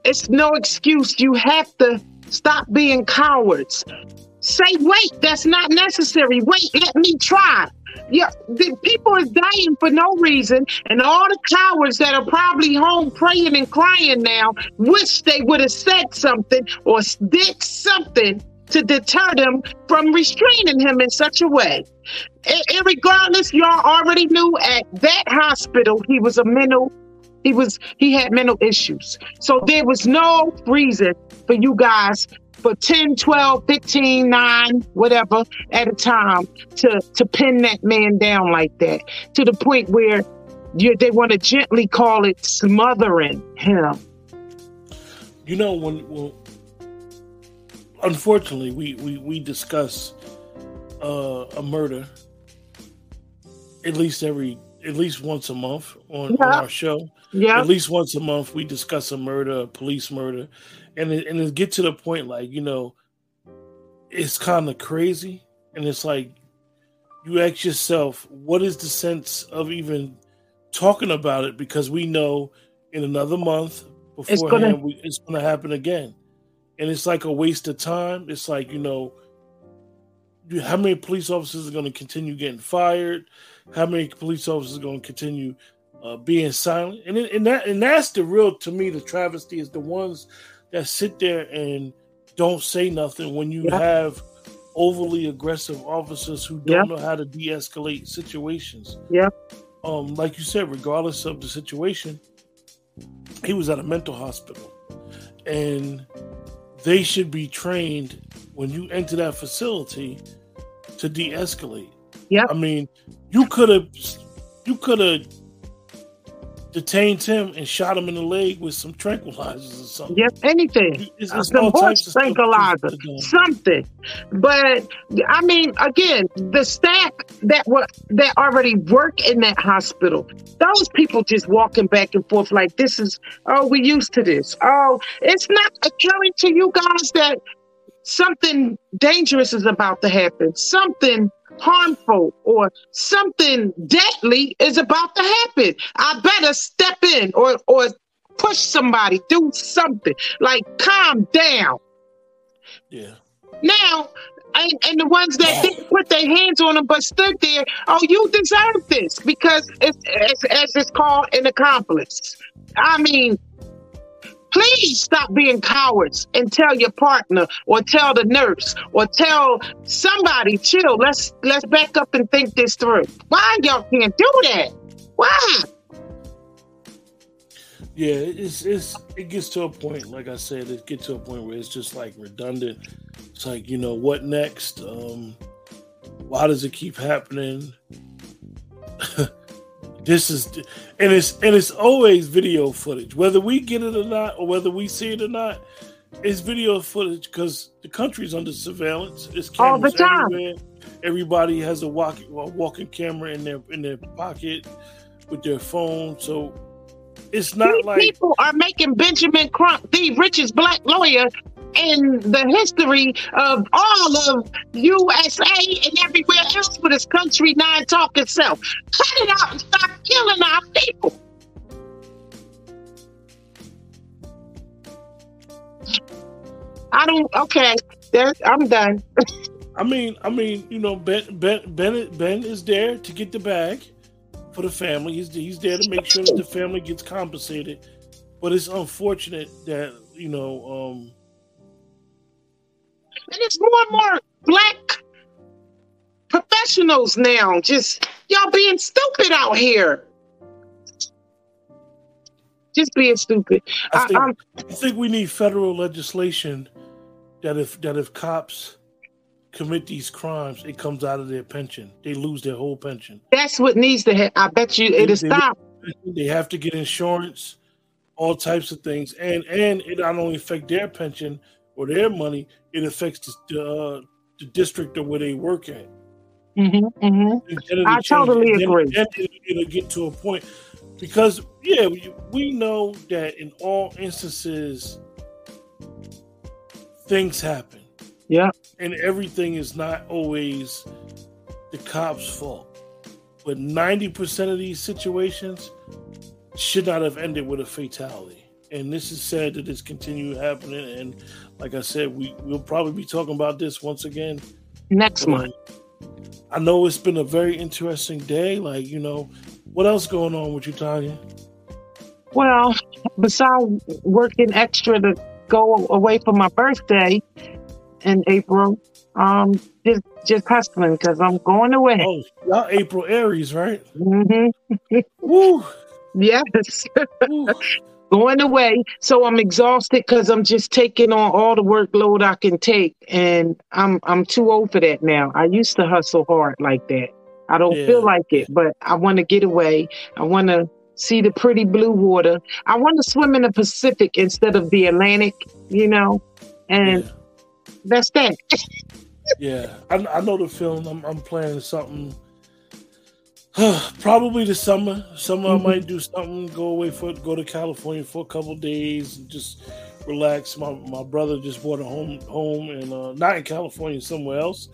it's 0.04 0.28
no 0.30 0.48
excuse. 0.50 1.20
You 1.20 1.34
have 1.34 1.76
to 1.78 2.00
stop 2.30 2.66
being 2.72 3.04
cowards. 3.04 3.84
Say, 4.40 4.76
wait, 4.80 5.20
that's 5.20 5.46
not 5.46 5.70
necessary. 5.70 6.40
Wait, 6.40 6.70
let 6.74 6.96
me 6.96 7.16
try. 7.18 7.68
Yeah, 8.10 8.30
the 8.48 8.76
people 8.82 9.12
are 9.12 9.24
dying 9.24 9.76
for 9.78 9.90
no 9.90 10.06
reason, 10.18 10.64
and 10.86 11.00
all 11.02 11.28
the 11.28 11.38
cowards 11.48 11.98
that 11.98 12.14
are 12.14 12.24
probably 12.24 12.74
home 12.74 13.10
praying 13.10 13.56
and 13.56 13.70
crying 13.70 14.22
now 14.22 14.52
wish 14.78 15.22
they 15.22 15.40
would 15.42 15.60
have 15.60 15.72
said 15.72 16.12
something 16.12 16.66
or 16.84 17.00
did 17.28 17.62
something 17.62 18.42
to 18.70 18.82
deter 18.82 19.34
them 19.36 19.62
from 19.88 20.12
restraining 20.12 20.80
him 20.80 21.00
in 21.00 21.10
such 21.10 21.42
a 21.42 21.48
way. 21.48 21.84
And, 22.46 22.86
regardless, 22.86 23.52
y'all 23.52 23.84
already 23.84 24.26
knew 24.26 24.56
at 24.58 24.84
that 25.00 25.24
hospital 25.28 26.00
he 26.06 26.20
was 26.20 26.38
a 26.38 26.44
mental 26.44 26.92
he 27.42 27.54
was 27.54 27.78
he 27.96 28.12
had 28.12 28.32
mental 28.32 28.58
issues. 28.60 29.18
So 29.40 29.62
there 29.66 29.84
was 29.84 30.06
no 30.06 30.54
reason 30.66 31.14
for 31.46 31.54
you 31.54 31.74
guys 31.74 32.26
for 32.60 32.74
10, 32.74 33.16
12, 33.16 33.64
15, 33.66 34.28
9, 34.28 34.80
whatever 34.94 35.44
at 35.72 35.88
a 35.88 35.92
time 35.92 36.46
to, 36.76 37.00
to 37.14 37.26
pin 37.26 37.58
that 37.58 37.82
man 37.82 38.18
down 38.18 38.50
like 38.52 38.76
that 38.78 39.00
to 39.34 39.44
the 39.44 39.52
point 39.52 39.88
where 39.88 40.22
you, 40.76 40.96
they 40.96 41.10
want 41.10 41.32
to 41.32 41.38
gently 41.38 41.86
call 41.86 42.24
it 42.24 42.44
smothering 42.44 43.42
him. 43.56 43.98
You 45.46 45.56
know, 45.56 45.72
when, 45.74 46.08
when 46.08 46.32
unfortunately, 48.02 48.70
we, 48.70 48.94
we, 48.94 49.18
we 49.18 49.40
discuss 49.40 50.14
uh, 51.02 51.46
a 51.56 51.62
murder 51.62 52.06
at 53.84 53.96
least 53.96 54.22
every 54.22 54.58
at 54.86 54.96
least 54.96 55.22
once 55.22 55.50
a 55.50 55.54
month 55.54 55.96
on, 56.08 56.32
on 56.36 56.42
our 56.42 56.68
show. 56.68 57.08
Yeah. 57.32 57.60
At 57.60 57.66
least 57.66 57.90
once 57.90 58.14
a 58.14 58.20
month, 58.20 58.54
we 58.54 58.64
discuss 58.64 59.12
a 59.12 59.16
murder, 59.16 59.60
a 59.60 59.66
police 59.66 60.10
murder, 60.10 60.48
and 61.00 61.12
it, 61.12 61.26
and 61.26 61.40
it 61.40 61.54
get 61.54 61.72
to 61.72 61.82
the 61.82 61.92
point 61.92 62.26
like 62.26 62.50
you 62.50 62.60
know, 62.60 62.94
it's 64.10 64.38
kind 64.38 64.68
of 64.68 64.78
crazy, 64.78 65.42
and 65.74 65.84
it's 65.86 66.04
like 66.04 66.32
you 67.24 67.40
ask 67.40 67.64
yourself, 67.64 68.26
what 68.30 68.62
is 68.62 68.76
the 68.76 68.86
sense 68.86 69.42
of 69.44 69.70
even 69.70 70.16
talking 70.72 71.10
about 71.10 71.44
it? 71.44 71.56
Because 71.56 71.90
we 71.90 72.06
know 72.06 72.52
in 72.92 73.04
another 73.04 73.36
month 73.36 73.84
It's 74.18 74.42
beforehand, 74.42 74.72
gonna- 74.74 74.84
we, 74.84 75.00
it's 75.04 75.18
going 75.18 75.40
to 75.40 75.46
happen 75.46 75.72
again, 75.72 76.14
and 76.78 76.90
it's 76.90 77.06
like 77.06 77.24
a 77.24 77.32
waste 77.32 77.68
of 77.68 77.78
time. 77.78 78.28
It's 78.28 78.48
like 78.48 78.72
you 78.72 78.78
know, 78.78 79.12
how 80.62 80.76
many 80.76 80.94
police 80.94 81.30
officers 81.30 81.68
are 81.68 81.72
going 81.72 81.84
to 81.84 81.90
continue 81.92 82.34
getting 82.36 82.58
fired? 82.58 83.26
How 83.74 83.86
many 83.86 84.08
police 84.08 84.48
officers 84.48 84.78
are 84.78 84.82
going 84.82 85.00
to 85.00 85.06
continue 85.06 85.54
uh, 86.02 86.16
being 86.16 86.52
silent? 86.52 87.02
And 87.06 87.16
and 87.18 87.46
that 87.46 87.66
and 87.68 87.82
that's 87.82 88.10
the 88.10 88.24
real 88.24 88.56
to 88.58 88.72
me 88.72 88.90
the 88.90 89.00
travesty 89.00 89.60
is 89.60 89.70
the 89.70 89.80
ones 89.80 90.26
that 90.72 90.86
sit 90.86 91.18
there 91.18 91.48
and 91.52 91.92
don't 92.36 92.62
say 92.62 92.90
nothing 92.90 93.34
when 93.34 93.50
you 93.50 93.64
Yeah. 93.64 93.78
have 93.78 94.22
overly 94.74 95.26
aggressive 95.26 95.80
officers 95.86 96.44
who 96.44 96.60
don't 96.60 96.88
know 96.88 96.96
how 96.96 97.16
to 97.16 97.24
de-escalate 97.24 98.06
situations. 98.06 98.98
Yeah. 99.10 99.28
Um, 99.84 100.14
like 100.14 100.38
you 100.38 100.44
said, 100.44 100.70
regardless 100.70 101.24
of 101.24 101.40
the 101.40 101.48
situation, 101.48 102.20
he 103.44 103.52
was 103.52 103.68
at 103.68 103.78
a 103.78 103.82
mental 103.82 104.14
hospital, 104.14 104.70
and 105.46 106.06
they 106.84 107.02
should 107.02 107.30
be 107.30 107.48
trained 107.48 108.20
when 108.54 108.70
you 108.70 108.88
enter 108.90 109.16
that 109.16 109.34
facility 109.34 110.18
to 110.98 111.08
de-escalate. 111.08 111.90
Yeah. 112.28 112.44
I 112.48 112.54
mean, 112.54 112.88
you 113.30 113.46
could 113.46 113.68
have 113.70 113.88
you 114.66 114.76
could 114.76 114.98
have 114.98 115.26
detained 116.72 117.22
him 117.22 117.52
and 117.56 117.66
shot 117.66 117.96
him 117.96 118.08
in 118.08 118.14
the 118.14 118.22
leg 118.22 118.60
with 118.60 118.74
some 118.74 118.92
tranquilizers 118.94 119.82
or 119.82 119.86
something. 119.86 120.16
Yeah. 120.16 120.28
Anything. 120.42 121.08
It's, 121.18 121.32
Uh, 121.32 121.38
it's 121.38 121.48
some 121.48 121.70
horse 121.70 121.80
types 121.80 122.06
of 122.06 122.10
stuff 122.12 122.22
tranquilizer, 122.22 122.90
something. 123.18 123.86
But 124.32 124.88
I 125.28 125.42
mean, 125.42 125.72
again, 125.78 126.26
the 126.36 126.64
staff 126.64 127.12
that 127.42 127.66
were 127.66 127.86
that 128.10 128.34
already 128.36 128.76
work 128.76 129.20
in 129.28 129.40
that 129.40 129.58
hospital, 129.58 130.28
those 130.58 130.88
people 130.94 131.22
just 131.24 131.48
walking 131.48 131.86
back 131.86 132.14
and 132.14 132.28
forth 132.28 132.52
like 132.52 132.76
this 132.76 132.98
is 132.98 133.18
oh, 133.46 133.66
we 133.66 133.82
used 133.82 134.12
to 134.14 134.22
this. 134.22 134.56
Oh, 134.62 135.00
it's 135.22 135.48
not 135.48 135.72
occurring 135.84 136.32
to 136.38 136.54
you 136.54 136.72
guys 136.74 137.12
that 137.12 137.38
something 138.04 138.78
dangerous 138.98 139.52
is 139.52 139.66
about 139.66 140.02
to 140.02 140.08
happen, 140.08 140.54
something 140.56 141.30
harmful 141.60 142.34
or 142.44 142.72
something 142.92 143.72
deadly 143.86 144.56
is 144.58 144.78
about 144.78 145.14
to 145.16 145.22
happen. 145.22 145.74
I 145.96 146.20
better 146.22 146.52
step 146.54 146.98
in 147.02 147.32
or 147.34 147.58
or 147.66 147.88
push 148.38 148.58
somebody, 148.58 149.20
do 149.28 149.50
something. 149.52 150.14
Like 150.40 150.62
calm 150.78 151.28
down. 151.32 151.78
Yeah. 152.90 153.14
Now, 153.62 154.08
and, 154.54 154.72
and 154.88 155.00
the 155.00 155.06
ones 155.06 155.36
that 155.36 155.62
didn't 155.62 155.88
put 155.88 156.08
their 156.08 156.26
hands 156.26 156.60
on 156.60 156.74
them 156.74 156.86
but 156.86 157.02
stood 157.02 157.36
there, 157.40 157.64
oh, 157.88 157.98
you 158.02 158.28
deserve 158.30 158.88
this 158.88 159.18
because 159.20 159.68
it's 159.80 159.98
as, 160.20 160.44
as 160.50 160.76
it's 160.76 160.90
called 160.90 161.26
an 161.32 161.46
accomplice. 161.46 162.36
I 162.76 163.00
mean, 163.02 163.38
please 164.52 165.02
stop 165.02 165.32
being 165.34 165.60
cowards 165.60 166.26
and 166.34 166.52
tell 166.52 166.74
your 166.74 166.92
partner 166.92 167.46
or 167.66 167.82
tell 167.82 168.14
the 168.14 168.24
nurse 168.24 168.74
or 168.92 169.06
tell 169.06 169.60
somebody, 169.84 170.58
chill. 170.58 170.96
Let's 170.96 171.32
let's 171.42 171.64
back 171.66 171.96
up 171.96 172.14
and 172.14 172.30
think 172.30 172.54
this 172.54 172.76
through. 172.76 173.04
Why 173.28 173.58
y'all 173.62 173.82
can't 173.84 174.16
do 174.16 174.30
that? 174.44 174.70
Why? 175.16 175.62
Yeah, 177.94 178.14
it's 178.14 178.64
it's 178.64 178.96
it 179.16 179.28
gets 179.28 179.48
to 179.50 179.62
a 179.62 179.68
point, 179.68 180.06
like 180.06 180.28
I 180.28 180.36
said, 180.36 180.68
it 180.70 180.86
gets 180.86 181.06
to 181.06 181.16
a 181.16 181.18
point 181.18 181.42
where 181.42 181.56
it's 181.56 181.68
just 181.68 181.94
like 181.94 182.14
redundant. 182.16 182.78
It's 183.26 183.46
like, 183.46 183.68
you 183.68 183.78
know, 183.78 183.94
what 183.94 184.24
next? 184.24 184.80
Um 184.80 185.36
why 186.18 186.46
does 186.46 186.64
it 186.64 186.72
keep 186.72 186.96
happening? 186.96 187.72
This 190.04 190.30
is 190.30 190.46
and 190.98 191.12
it's 191.12 191.32
and 191.42 191.54
it's 191.54 191.70
always 191.70 192.28
video 192.28 192.72
footage. 192.72 193.14
Whether 193.14 193.40
we 193.40 193.60
get 193.60 193.82
it 193.82 193.96
or 193.96 194.04
not, 194.04 194.38
or 194.38 194.46
whether 194.46 194.70
we 194.70 194.88
see 194.88 195.12
it 195.12 195.22
or 195.22 195.28
not, 195.28 195.62
it's 196.22 196.40
video 196.40 196.80
footage 196.80 197.30
because 197.30 197.70
the 197.82 197.88
country's 197.88 198.34
under 198.34 198.52
surveillance. 198.52 199.28
It's 199.34 199.50
All 199.58 199.78
the 199.78 199.90
cameras 199.90 199.94
time. 199.94 200.24
everywhere. 200.24 200.54
Everybody 201.02 201.60
has 201.60 201.82
a 201.82 201.88
walking 201.88 202.26
walking 202.30 202.86
camera 202.88 203.32
in 203.32 203.44
their 203.44 203.60
in 203.70 203.82
their 203.82 203.96
pocket 203.96 204.66
with 205.28 205.42
their 205.42 205.58
phone. 205.58 206.18
So 206.18 206.54
it's 207.32 207.54
not 207.54 207.74
These 207.74 207.84
like 207.84 208.00
people 208.00 208.34
are 208.38 208.52
making 208.52 208.94
Benjamin 208.94 209.48
Crump 209.50 209.90
the 209.92 210.12
richest 210.16 210.54
black 210.54 210.80
lawyer 210.84 211.28
in 211.74 212.20
the 212.20 212.46
history 212.48 213.14
of 213.34 213.66
all 213.72 214.16
of 214.30 214.50
USA 214.72 215.80
and 215.84 215.98
everywhere 216.04 216.44
else 216.54 216.76
for 216.76 216.88
this 216.90 217.06
country 217.06 217.54
nine 217.56 217.84
talking 217.86 218.26
self. 218.26 218.60
Cut 218.96 219.06
it 219.18 219.28
out 219.30 219.50
and 219.52 219.60
stop 219.60 219.90
killing 220.04 220.42
our 220.42 220.60
people. 220.74 221.20
I 226.92 227.06
don't. 227.06 227.34
Okay, 227.34 227.76
I'm 228.44 228.66
done. 228.66 229.02
I 229.76 229.84
mean, 229.84 230.16
I 230.22 230.30
mean, 230.30 230.66
you 230.70 230.78
know, 230.78 230.96
Ben 230.96 231.24
Ben 231.38 231.62
Ben 231.74 232.10
Ben 232.16 232.44
is 232.44 232.64
there 232.64 232.98
to 232.98 233.12
get 233.12 233.32
the 233.32 233.38
bag 233.38 233.80
for 234.52 234.62
the 234.62 234.70
family. 234.70 235.14
He's 235.14 235.32
he's 235.32 235.58
there 235.58 235.78
to 235.78 235.90
make 235.90 236.06
sure 236.06 236.24
that 236.24 236.36
the 236.36 236.44
family 236.44 236.80
gets 236.80 237.02
compensated. 237.02 237.86
But 238.40 238.52
it's 238.52 238.68
unfortunate 238.68 239.48
that 239.66 239.94
you 240.14 240.28
know, 240.28 240.92
um, 240.92 241.12
It's 243.40 243.58
more 243.60 243.70
and 243.88 243.90
more 243.92 244.20
black 244.44 245.02
professionals 246.28 247.16
now. 247.16 247.60
Just 247.60 248.08
y'all 248.28 248.50
being 248.50 248.78
stupid 248.78 249.32
out 249.32 249.56
here. 249.56 250.04
Just 252.74 252.94
being 252.94 253.16
stupid. 253.16 253.62
I 253.92 254.04
I, 254.04 254.06
think 254.06 254.20
I'm, 254.20 254.36
I 254.58 254.62
think 254.62 254.96
we 254.96 255.08
need 255.08 255.30
federal 255.30 255.76
legislation 255.76 256.68
that 257.42 257.56
if 257.56 257.80
that 257.80 257.96
if 257.96 258.12
cops 258.12 258.76
commit 259.52 259.86
these 259.86 260.08
crimes, 260.10 260.62
it 260.64 260.78
comes 260.78 261.02
out 261.02 261.18
of 261.18 261.28
their 261.28 261.42
pension. 261.42 261.90
They 262.04 262.14
lose 262.14 262.42
their 262.42 262.54
whole 262.54 262.76
pension. 262.76 263.20
that's 263.32 263.58
what 263.58 263.76
needs 263.76 264.04
to 264.04 264.14
happen. 264.14 264.32
I 264.36 264.48
bet 264.48 264.78
you 264.78 264.86
it'll 264.86 265.06
They- 265.08 265.14
stop. 265.16 265.58
They 266.04 266.24
have 266.24 266.46
to 266.50 266.58
get 266.58 266.74
insurance, 266.74 267.56
all 268.14 268.36
types 268.36 268.70
of 268.70 268.80
things, 268.82 269.14
and 269.14 269.44
and 269.46 269.80
it 269.80 269.98
not 269.98 270.16
only 270.18 270.36
affect 270.36 270.68
their 270.68 270.86
pension 270.86 271.40
or 271.80 271.86
their 271.86 272.10
money, 272.10 272.46
it 272.74 272.84
affects 272.84 273.34
the 273.48 273.62
uh, 273.62 274.00
the 274.38 274.46
district 274.52 274.98
or 274.98 275.02
where 275.04 275.18
they 275.18 275.32
work 275.34 275.68
at. 275.68 275.86
hmm 276.56 276.64
hmm 276.66 276.80
And 277.00 277.40
then 277.48 277.58
it'll 277.70 277.88
I 277.88 277.94
change. 277.94 278.08
totally 278.08 278.50
And 278.52 278.60
then- 278.60 278.68
agree. 278.68 278.90
Then 278.94 279.06
it'll, 279.16 279.36
it'll 279.48 279.70
get 279.70 279.88
to 279.90 280.06
a 280.06 280.10
point 280.10 280.44
because 280.98 281.40
yeah, 281.62 281.86
we, 281.86 282.12
we 282.32 282.52
know 282.52 282.92
that 283.08 283.38
in 283.40 283.52
all 283.60 283.94
instances 283.98 284.98
things 287.06 287.40
happen. 287.40 287.80
Yeah. 288.28 288.50
and 288.78 288.94
everything 288.94 289.54
is 289.54 289.74
not 289.74 290.06
always 290.08 290.84
the 291.72 291.78
cops' 291.78 292.28
fault. 292.38 292.66
But 293.44 293.58
ninety 293.58 294.08
percent 294.08 294.50
of 294.50 294.58
these 294.58 294.78
situations 294.78 295.70
should 296.56 296.86
not 296.86 297.02
have 297.02 297.16
ended 297.18 297.46
with 297.46 297.60
a 297.60 297.66
fatality. 297.66 298.39
And 298.70 298.92
this 298.92 299.10
is 299.10 299.20
sad 299.20 299.54
that 299.54 299.66
this 299.66 299.82
continue 299.82 300.36
happening. 300.36 300.98
And 300.98 301.16
like 301.58 301.74
I 301.74 301.80
said, 301.80 302.16
we 302.16 302.34
will 302.44 302.60
probably 302.60 302.92
be 302.92 303.04
talking 303.04 303.34
about 303.34 303.58
this 303.58 303.82
once 303.82 304.04
again 304.04 304.40
Next 304.90 305.24
um, 305.26 305.32
month. 305.32 305.54
I 306.50 306.58
know 306.58 306.84
it's 306.86 306.98
been 306.98 307.16
a 307.16 307.24
very 307.24 307.56
interesting 307.56 308.18
day. 308.18 308.58
Like, 308.58 308.86
you 308.86 308.98
know, 308.98 309.30
what 309.72 309.86
else 309.86 310.06
going 310.06 310.34
on 310.34 310.52
with 310.52 310.66
you, 310.66 310.72
Tanya? 310.72 311.16
Well, 312.32 312.74
besides 313.18 313.84
working 314.02 314.52
extra 314.52 315.00
to 315.00 315.14
go 315.48 315.86
away 315.90 316.18
for 316.18 316.32
my 316.32 316.48
birthday 316.48 317.22
in 318.02 318.24
April, 318.26 318.80
um, 319.14 319.52
just 319.86 320.02
just 320.26 320.48
hustling 320.48 320.92
because 320.92 321.20
I'm 321.20 321.38
going 321.38 321.72
away. 321.72 322.04
Oh, 322.04 322.22
y'all 322.46 322.66
April 322.70 323.04
Aries, 323.06 323.54
right? 323.54 323.82
Mm-hmm. 323.96 324.98
Woo! 325.20 325.64
Yes, 326.14 326.84
woo. 327.28 327.46
Going 328.10 328.40
away. 328.40 328.82
So 329.00 329.24
I'm 329.24 329.38
exhausted 329.38 330.04
because 330.06 330.28
I'm 330.30 330.44
just 330.44 330.70
taking 330.72 331.12
on 331.12 331.30
all 331.32 331.54
the 331.54 331.62
workload 331.62 332.22
I 332.22 332.34
can 332.36 332.58
take, 332.58 332.96
and 333.08 333.60
I'm 333.72 334.00
I'm 334.04 334.24
too 334.24 334.50
old 334.50 334.72
for 334.72 334.80
that 334.80 335.02
now. 335.02 335.32
I 335.34 335.46
used 335.46 335.76
to 335.76 335.86
hustle 335.86 336.24
hard 336.28 336.56
like 336.60 336.86
that. 336.88 337.08
I 337.48 337.58
don't 337.58 337.76
Yeah. 337.76 337.86
feel 337.86 338.04
like 338.04 338.26
it, 338.30 338.46
but 338.52 338.68
I 338.82 338.94
want 338.94 339.16
to 339.18 339.24
get 339.24 339.42
away. 339.44 339.88
I 340.16 340.22
want 340.24 340.48
to 340.48 340.68
see 340.94 341.20
the 341.22 341.32
pretty 341.32 341.64
blue 341.64 341.90
water. 341.90 342.40
I 342.66 342.76
want 342.76 342.96
to 342.96 343.10
swim 343.10 343.34
in 343.34 343.42
the 343.42 343.52
Pacific 343.52 344.16
instead 344.16 344.54
of 344.56 344.70
the 344.70 344.86
Atlantic, 344.86 345.34
you 345.68 345.88
know, 345.88 346.20
and 346.68 347.04
Yeah. 347.04 347.10
that's 347.84 348.10
that. 348.10 348.34
Yeah, 349.38 349.76
I, 349.90 349.94
I 350.06 350.20
know 350.20 350.36
the 350.36 350.48
film. 350.48 350.86
I'm, 350.86 351.04
I'm 351.04 351.18
planning 351.20 351.60
something. 351.60 352.14
Probably 354.00 354.44
the 354.44 354.54
summer. 354.54 355.04
Summer 355.16 355.50
Mhm. 355.50 355.60
I 355.60 355.62
might 355.62 355.86
do 355.86 356.00
something. 356.00 356.46
Go 356.48 356.68
away 356.68 356.90
for 356.90 357.12
go 357.12 357.34
to 357.34 357.44
California 357.44 358.04
for 358.04 358.22
a 358.22 358.26
couple 358.26 358.54
days 358.56 359.18
and 359.18 359.28
just 359.28 359.62
relax. 360.06 360.56
My 360.56 360.72
my 360.72 361.02
brother 361.02 361.38
just 361.40 361.62
bought 361.62 361.80
a 361.80 361.84
home 361.84 362.20
home 362.22 362.70
and 362.70 362.92
uh, 362.92 363.12
not 363.12 363.36
in 363.36 363.42
California, 363.44 364.00
somewhere 364.00 364.40
else. 364.40 364.68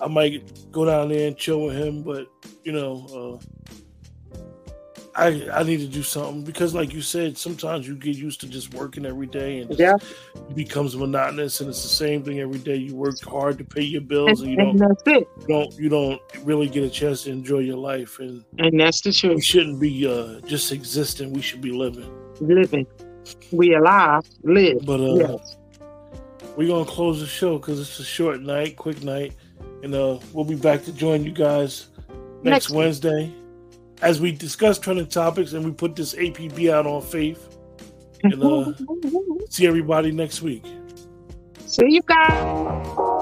I 0.00 0.08
might 0.08 0.72
go 0.72 0.84
down 0.86 1.08
there 1.10 1.28
and 1.28 1.36
chill 1.36 1.64
with 1.64 1.76
him, 1.76 2.02
but 2.02 2.26
you 2.64 2.72
know, 2.72 3.40
uh, 3.42 3.44
I 5.16 5.48
I 5.52 5.62
need 5.62 5.80
to 5.80 5.86
do 5.86 6.02
something 6.02 6.42
because, 6.44 6.74
like 6.74 6.92
you 6.92 7.00
said, 7.00 7.38
sometimes 7.38 7.88
you 7.88 7.94
get 7.96 8.16
used 8.16 8.40
to 8.42 8.48
just 8.48 8.74
working 8.74 9.06
every 9.06 9.26
day 9.26 9.60
and 9.60 9.78
Yeah. 9.78 9.94
it 10.50 10.54
becomes 10.54 10.94
monotonous, 10.94 11.60
and 11.60 11.70
it's 11.70 11.82
the 11.82 11.88
same 11.88 12.22
thing 12.22 12.40
every 12.40 12.58
day. 12.58 12.76
You 12.76 12.94
work 12.94 13.18
hard 13.24 13.56
to 13.58 13.64
pay 13.64 13.82
your 13.82 14.02
bills, 14.02 14.42
and 14.42 14.50
you 14.50 14.56
don't 14.58 14.70
and 14.70 14.78
that's 14.80 15.02
it. 15.06 15.26
you 15.40 15.46
don't 15.48 15.78
you 15.78 15.88
don't 15.88 16.20
really 16.44 16.68
get 16.68 16.84
a 16.84 16.90
chance 16.90 17.22
to 17.24 17.30
enjoy 17.30 17.60
your 17.60 17.78
life 17.78 18.18
and 18.18 18.44
And 18.58 18.78
that's 18.78 19.00
the 19.00 19.12
truth. 19.12 19.36
we 19.36 19.40
shouldn't 19.42 19.80
be 19.80 20.06
uh 20.06 20.40
just 20.40 20.70
existing 20.72 21.32
we 21.32 21.40
should 21.40 21.62
be 21.62 21.72
living 21.72 22.10
Living. 22.40 22.86
We 23.52 23.74
alive. 23.74 24.22
Live. 24.42 24.84
but 24.84 25.00
uh 25.00 25.14
Yes. 25.16 25.56
we're 26.56 26.68
gonna 26.68 26.84
close 26.84 27.20
the 27.20 27.26
show 27.26 27.58
because 27.58 27.80
it's 27.80 27.98
a 28.00 28.04
short 28.04 28.40
night 28.42 28.76
quick 28.76 29.02
night 29.02 29.32
and 29.82 29.94
uh 29.94 30.18
we'll 30.32 30.44
be 30.44 30.56
back 30.56 30.84
to 30.84 30.92
join 30.92 31.24
you 31.24 31.32
guys 31.32 31.88
next, 32.42 32.70
Next 32.70 32.70
week. 32.70 32.78
As 34.02 34.20
we 34.20 34.32
discuss 34.32 34.78
trending 34.78 35.06
topics 35.06 35.52
and 35.54 35.64
we 35.64 35.72
put 35.72 35.96
this 35.96 36.14
apb 36.14 36.70
out 36.70 36.86
on 36.86 37.02
faith 37.02 37.56
and 38.24 38.42
uh 38.42 38.72
see 39.50 39.66
everybody 39.66 40.12
next 40.12 40.42
week 40.42 40.64
See 41.66 41.86
you 41.88 42.00
guys. 42.06 43.15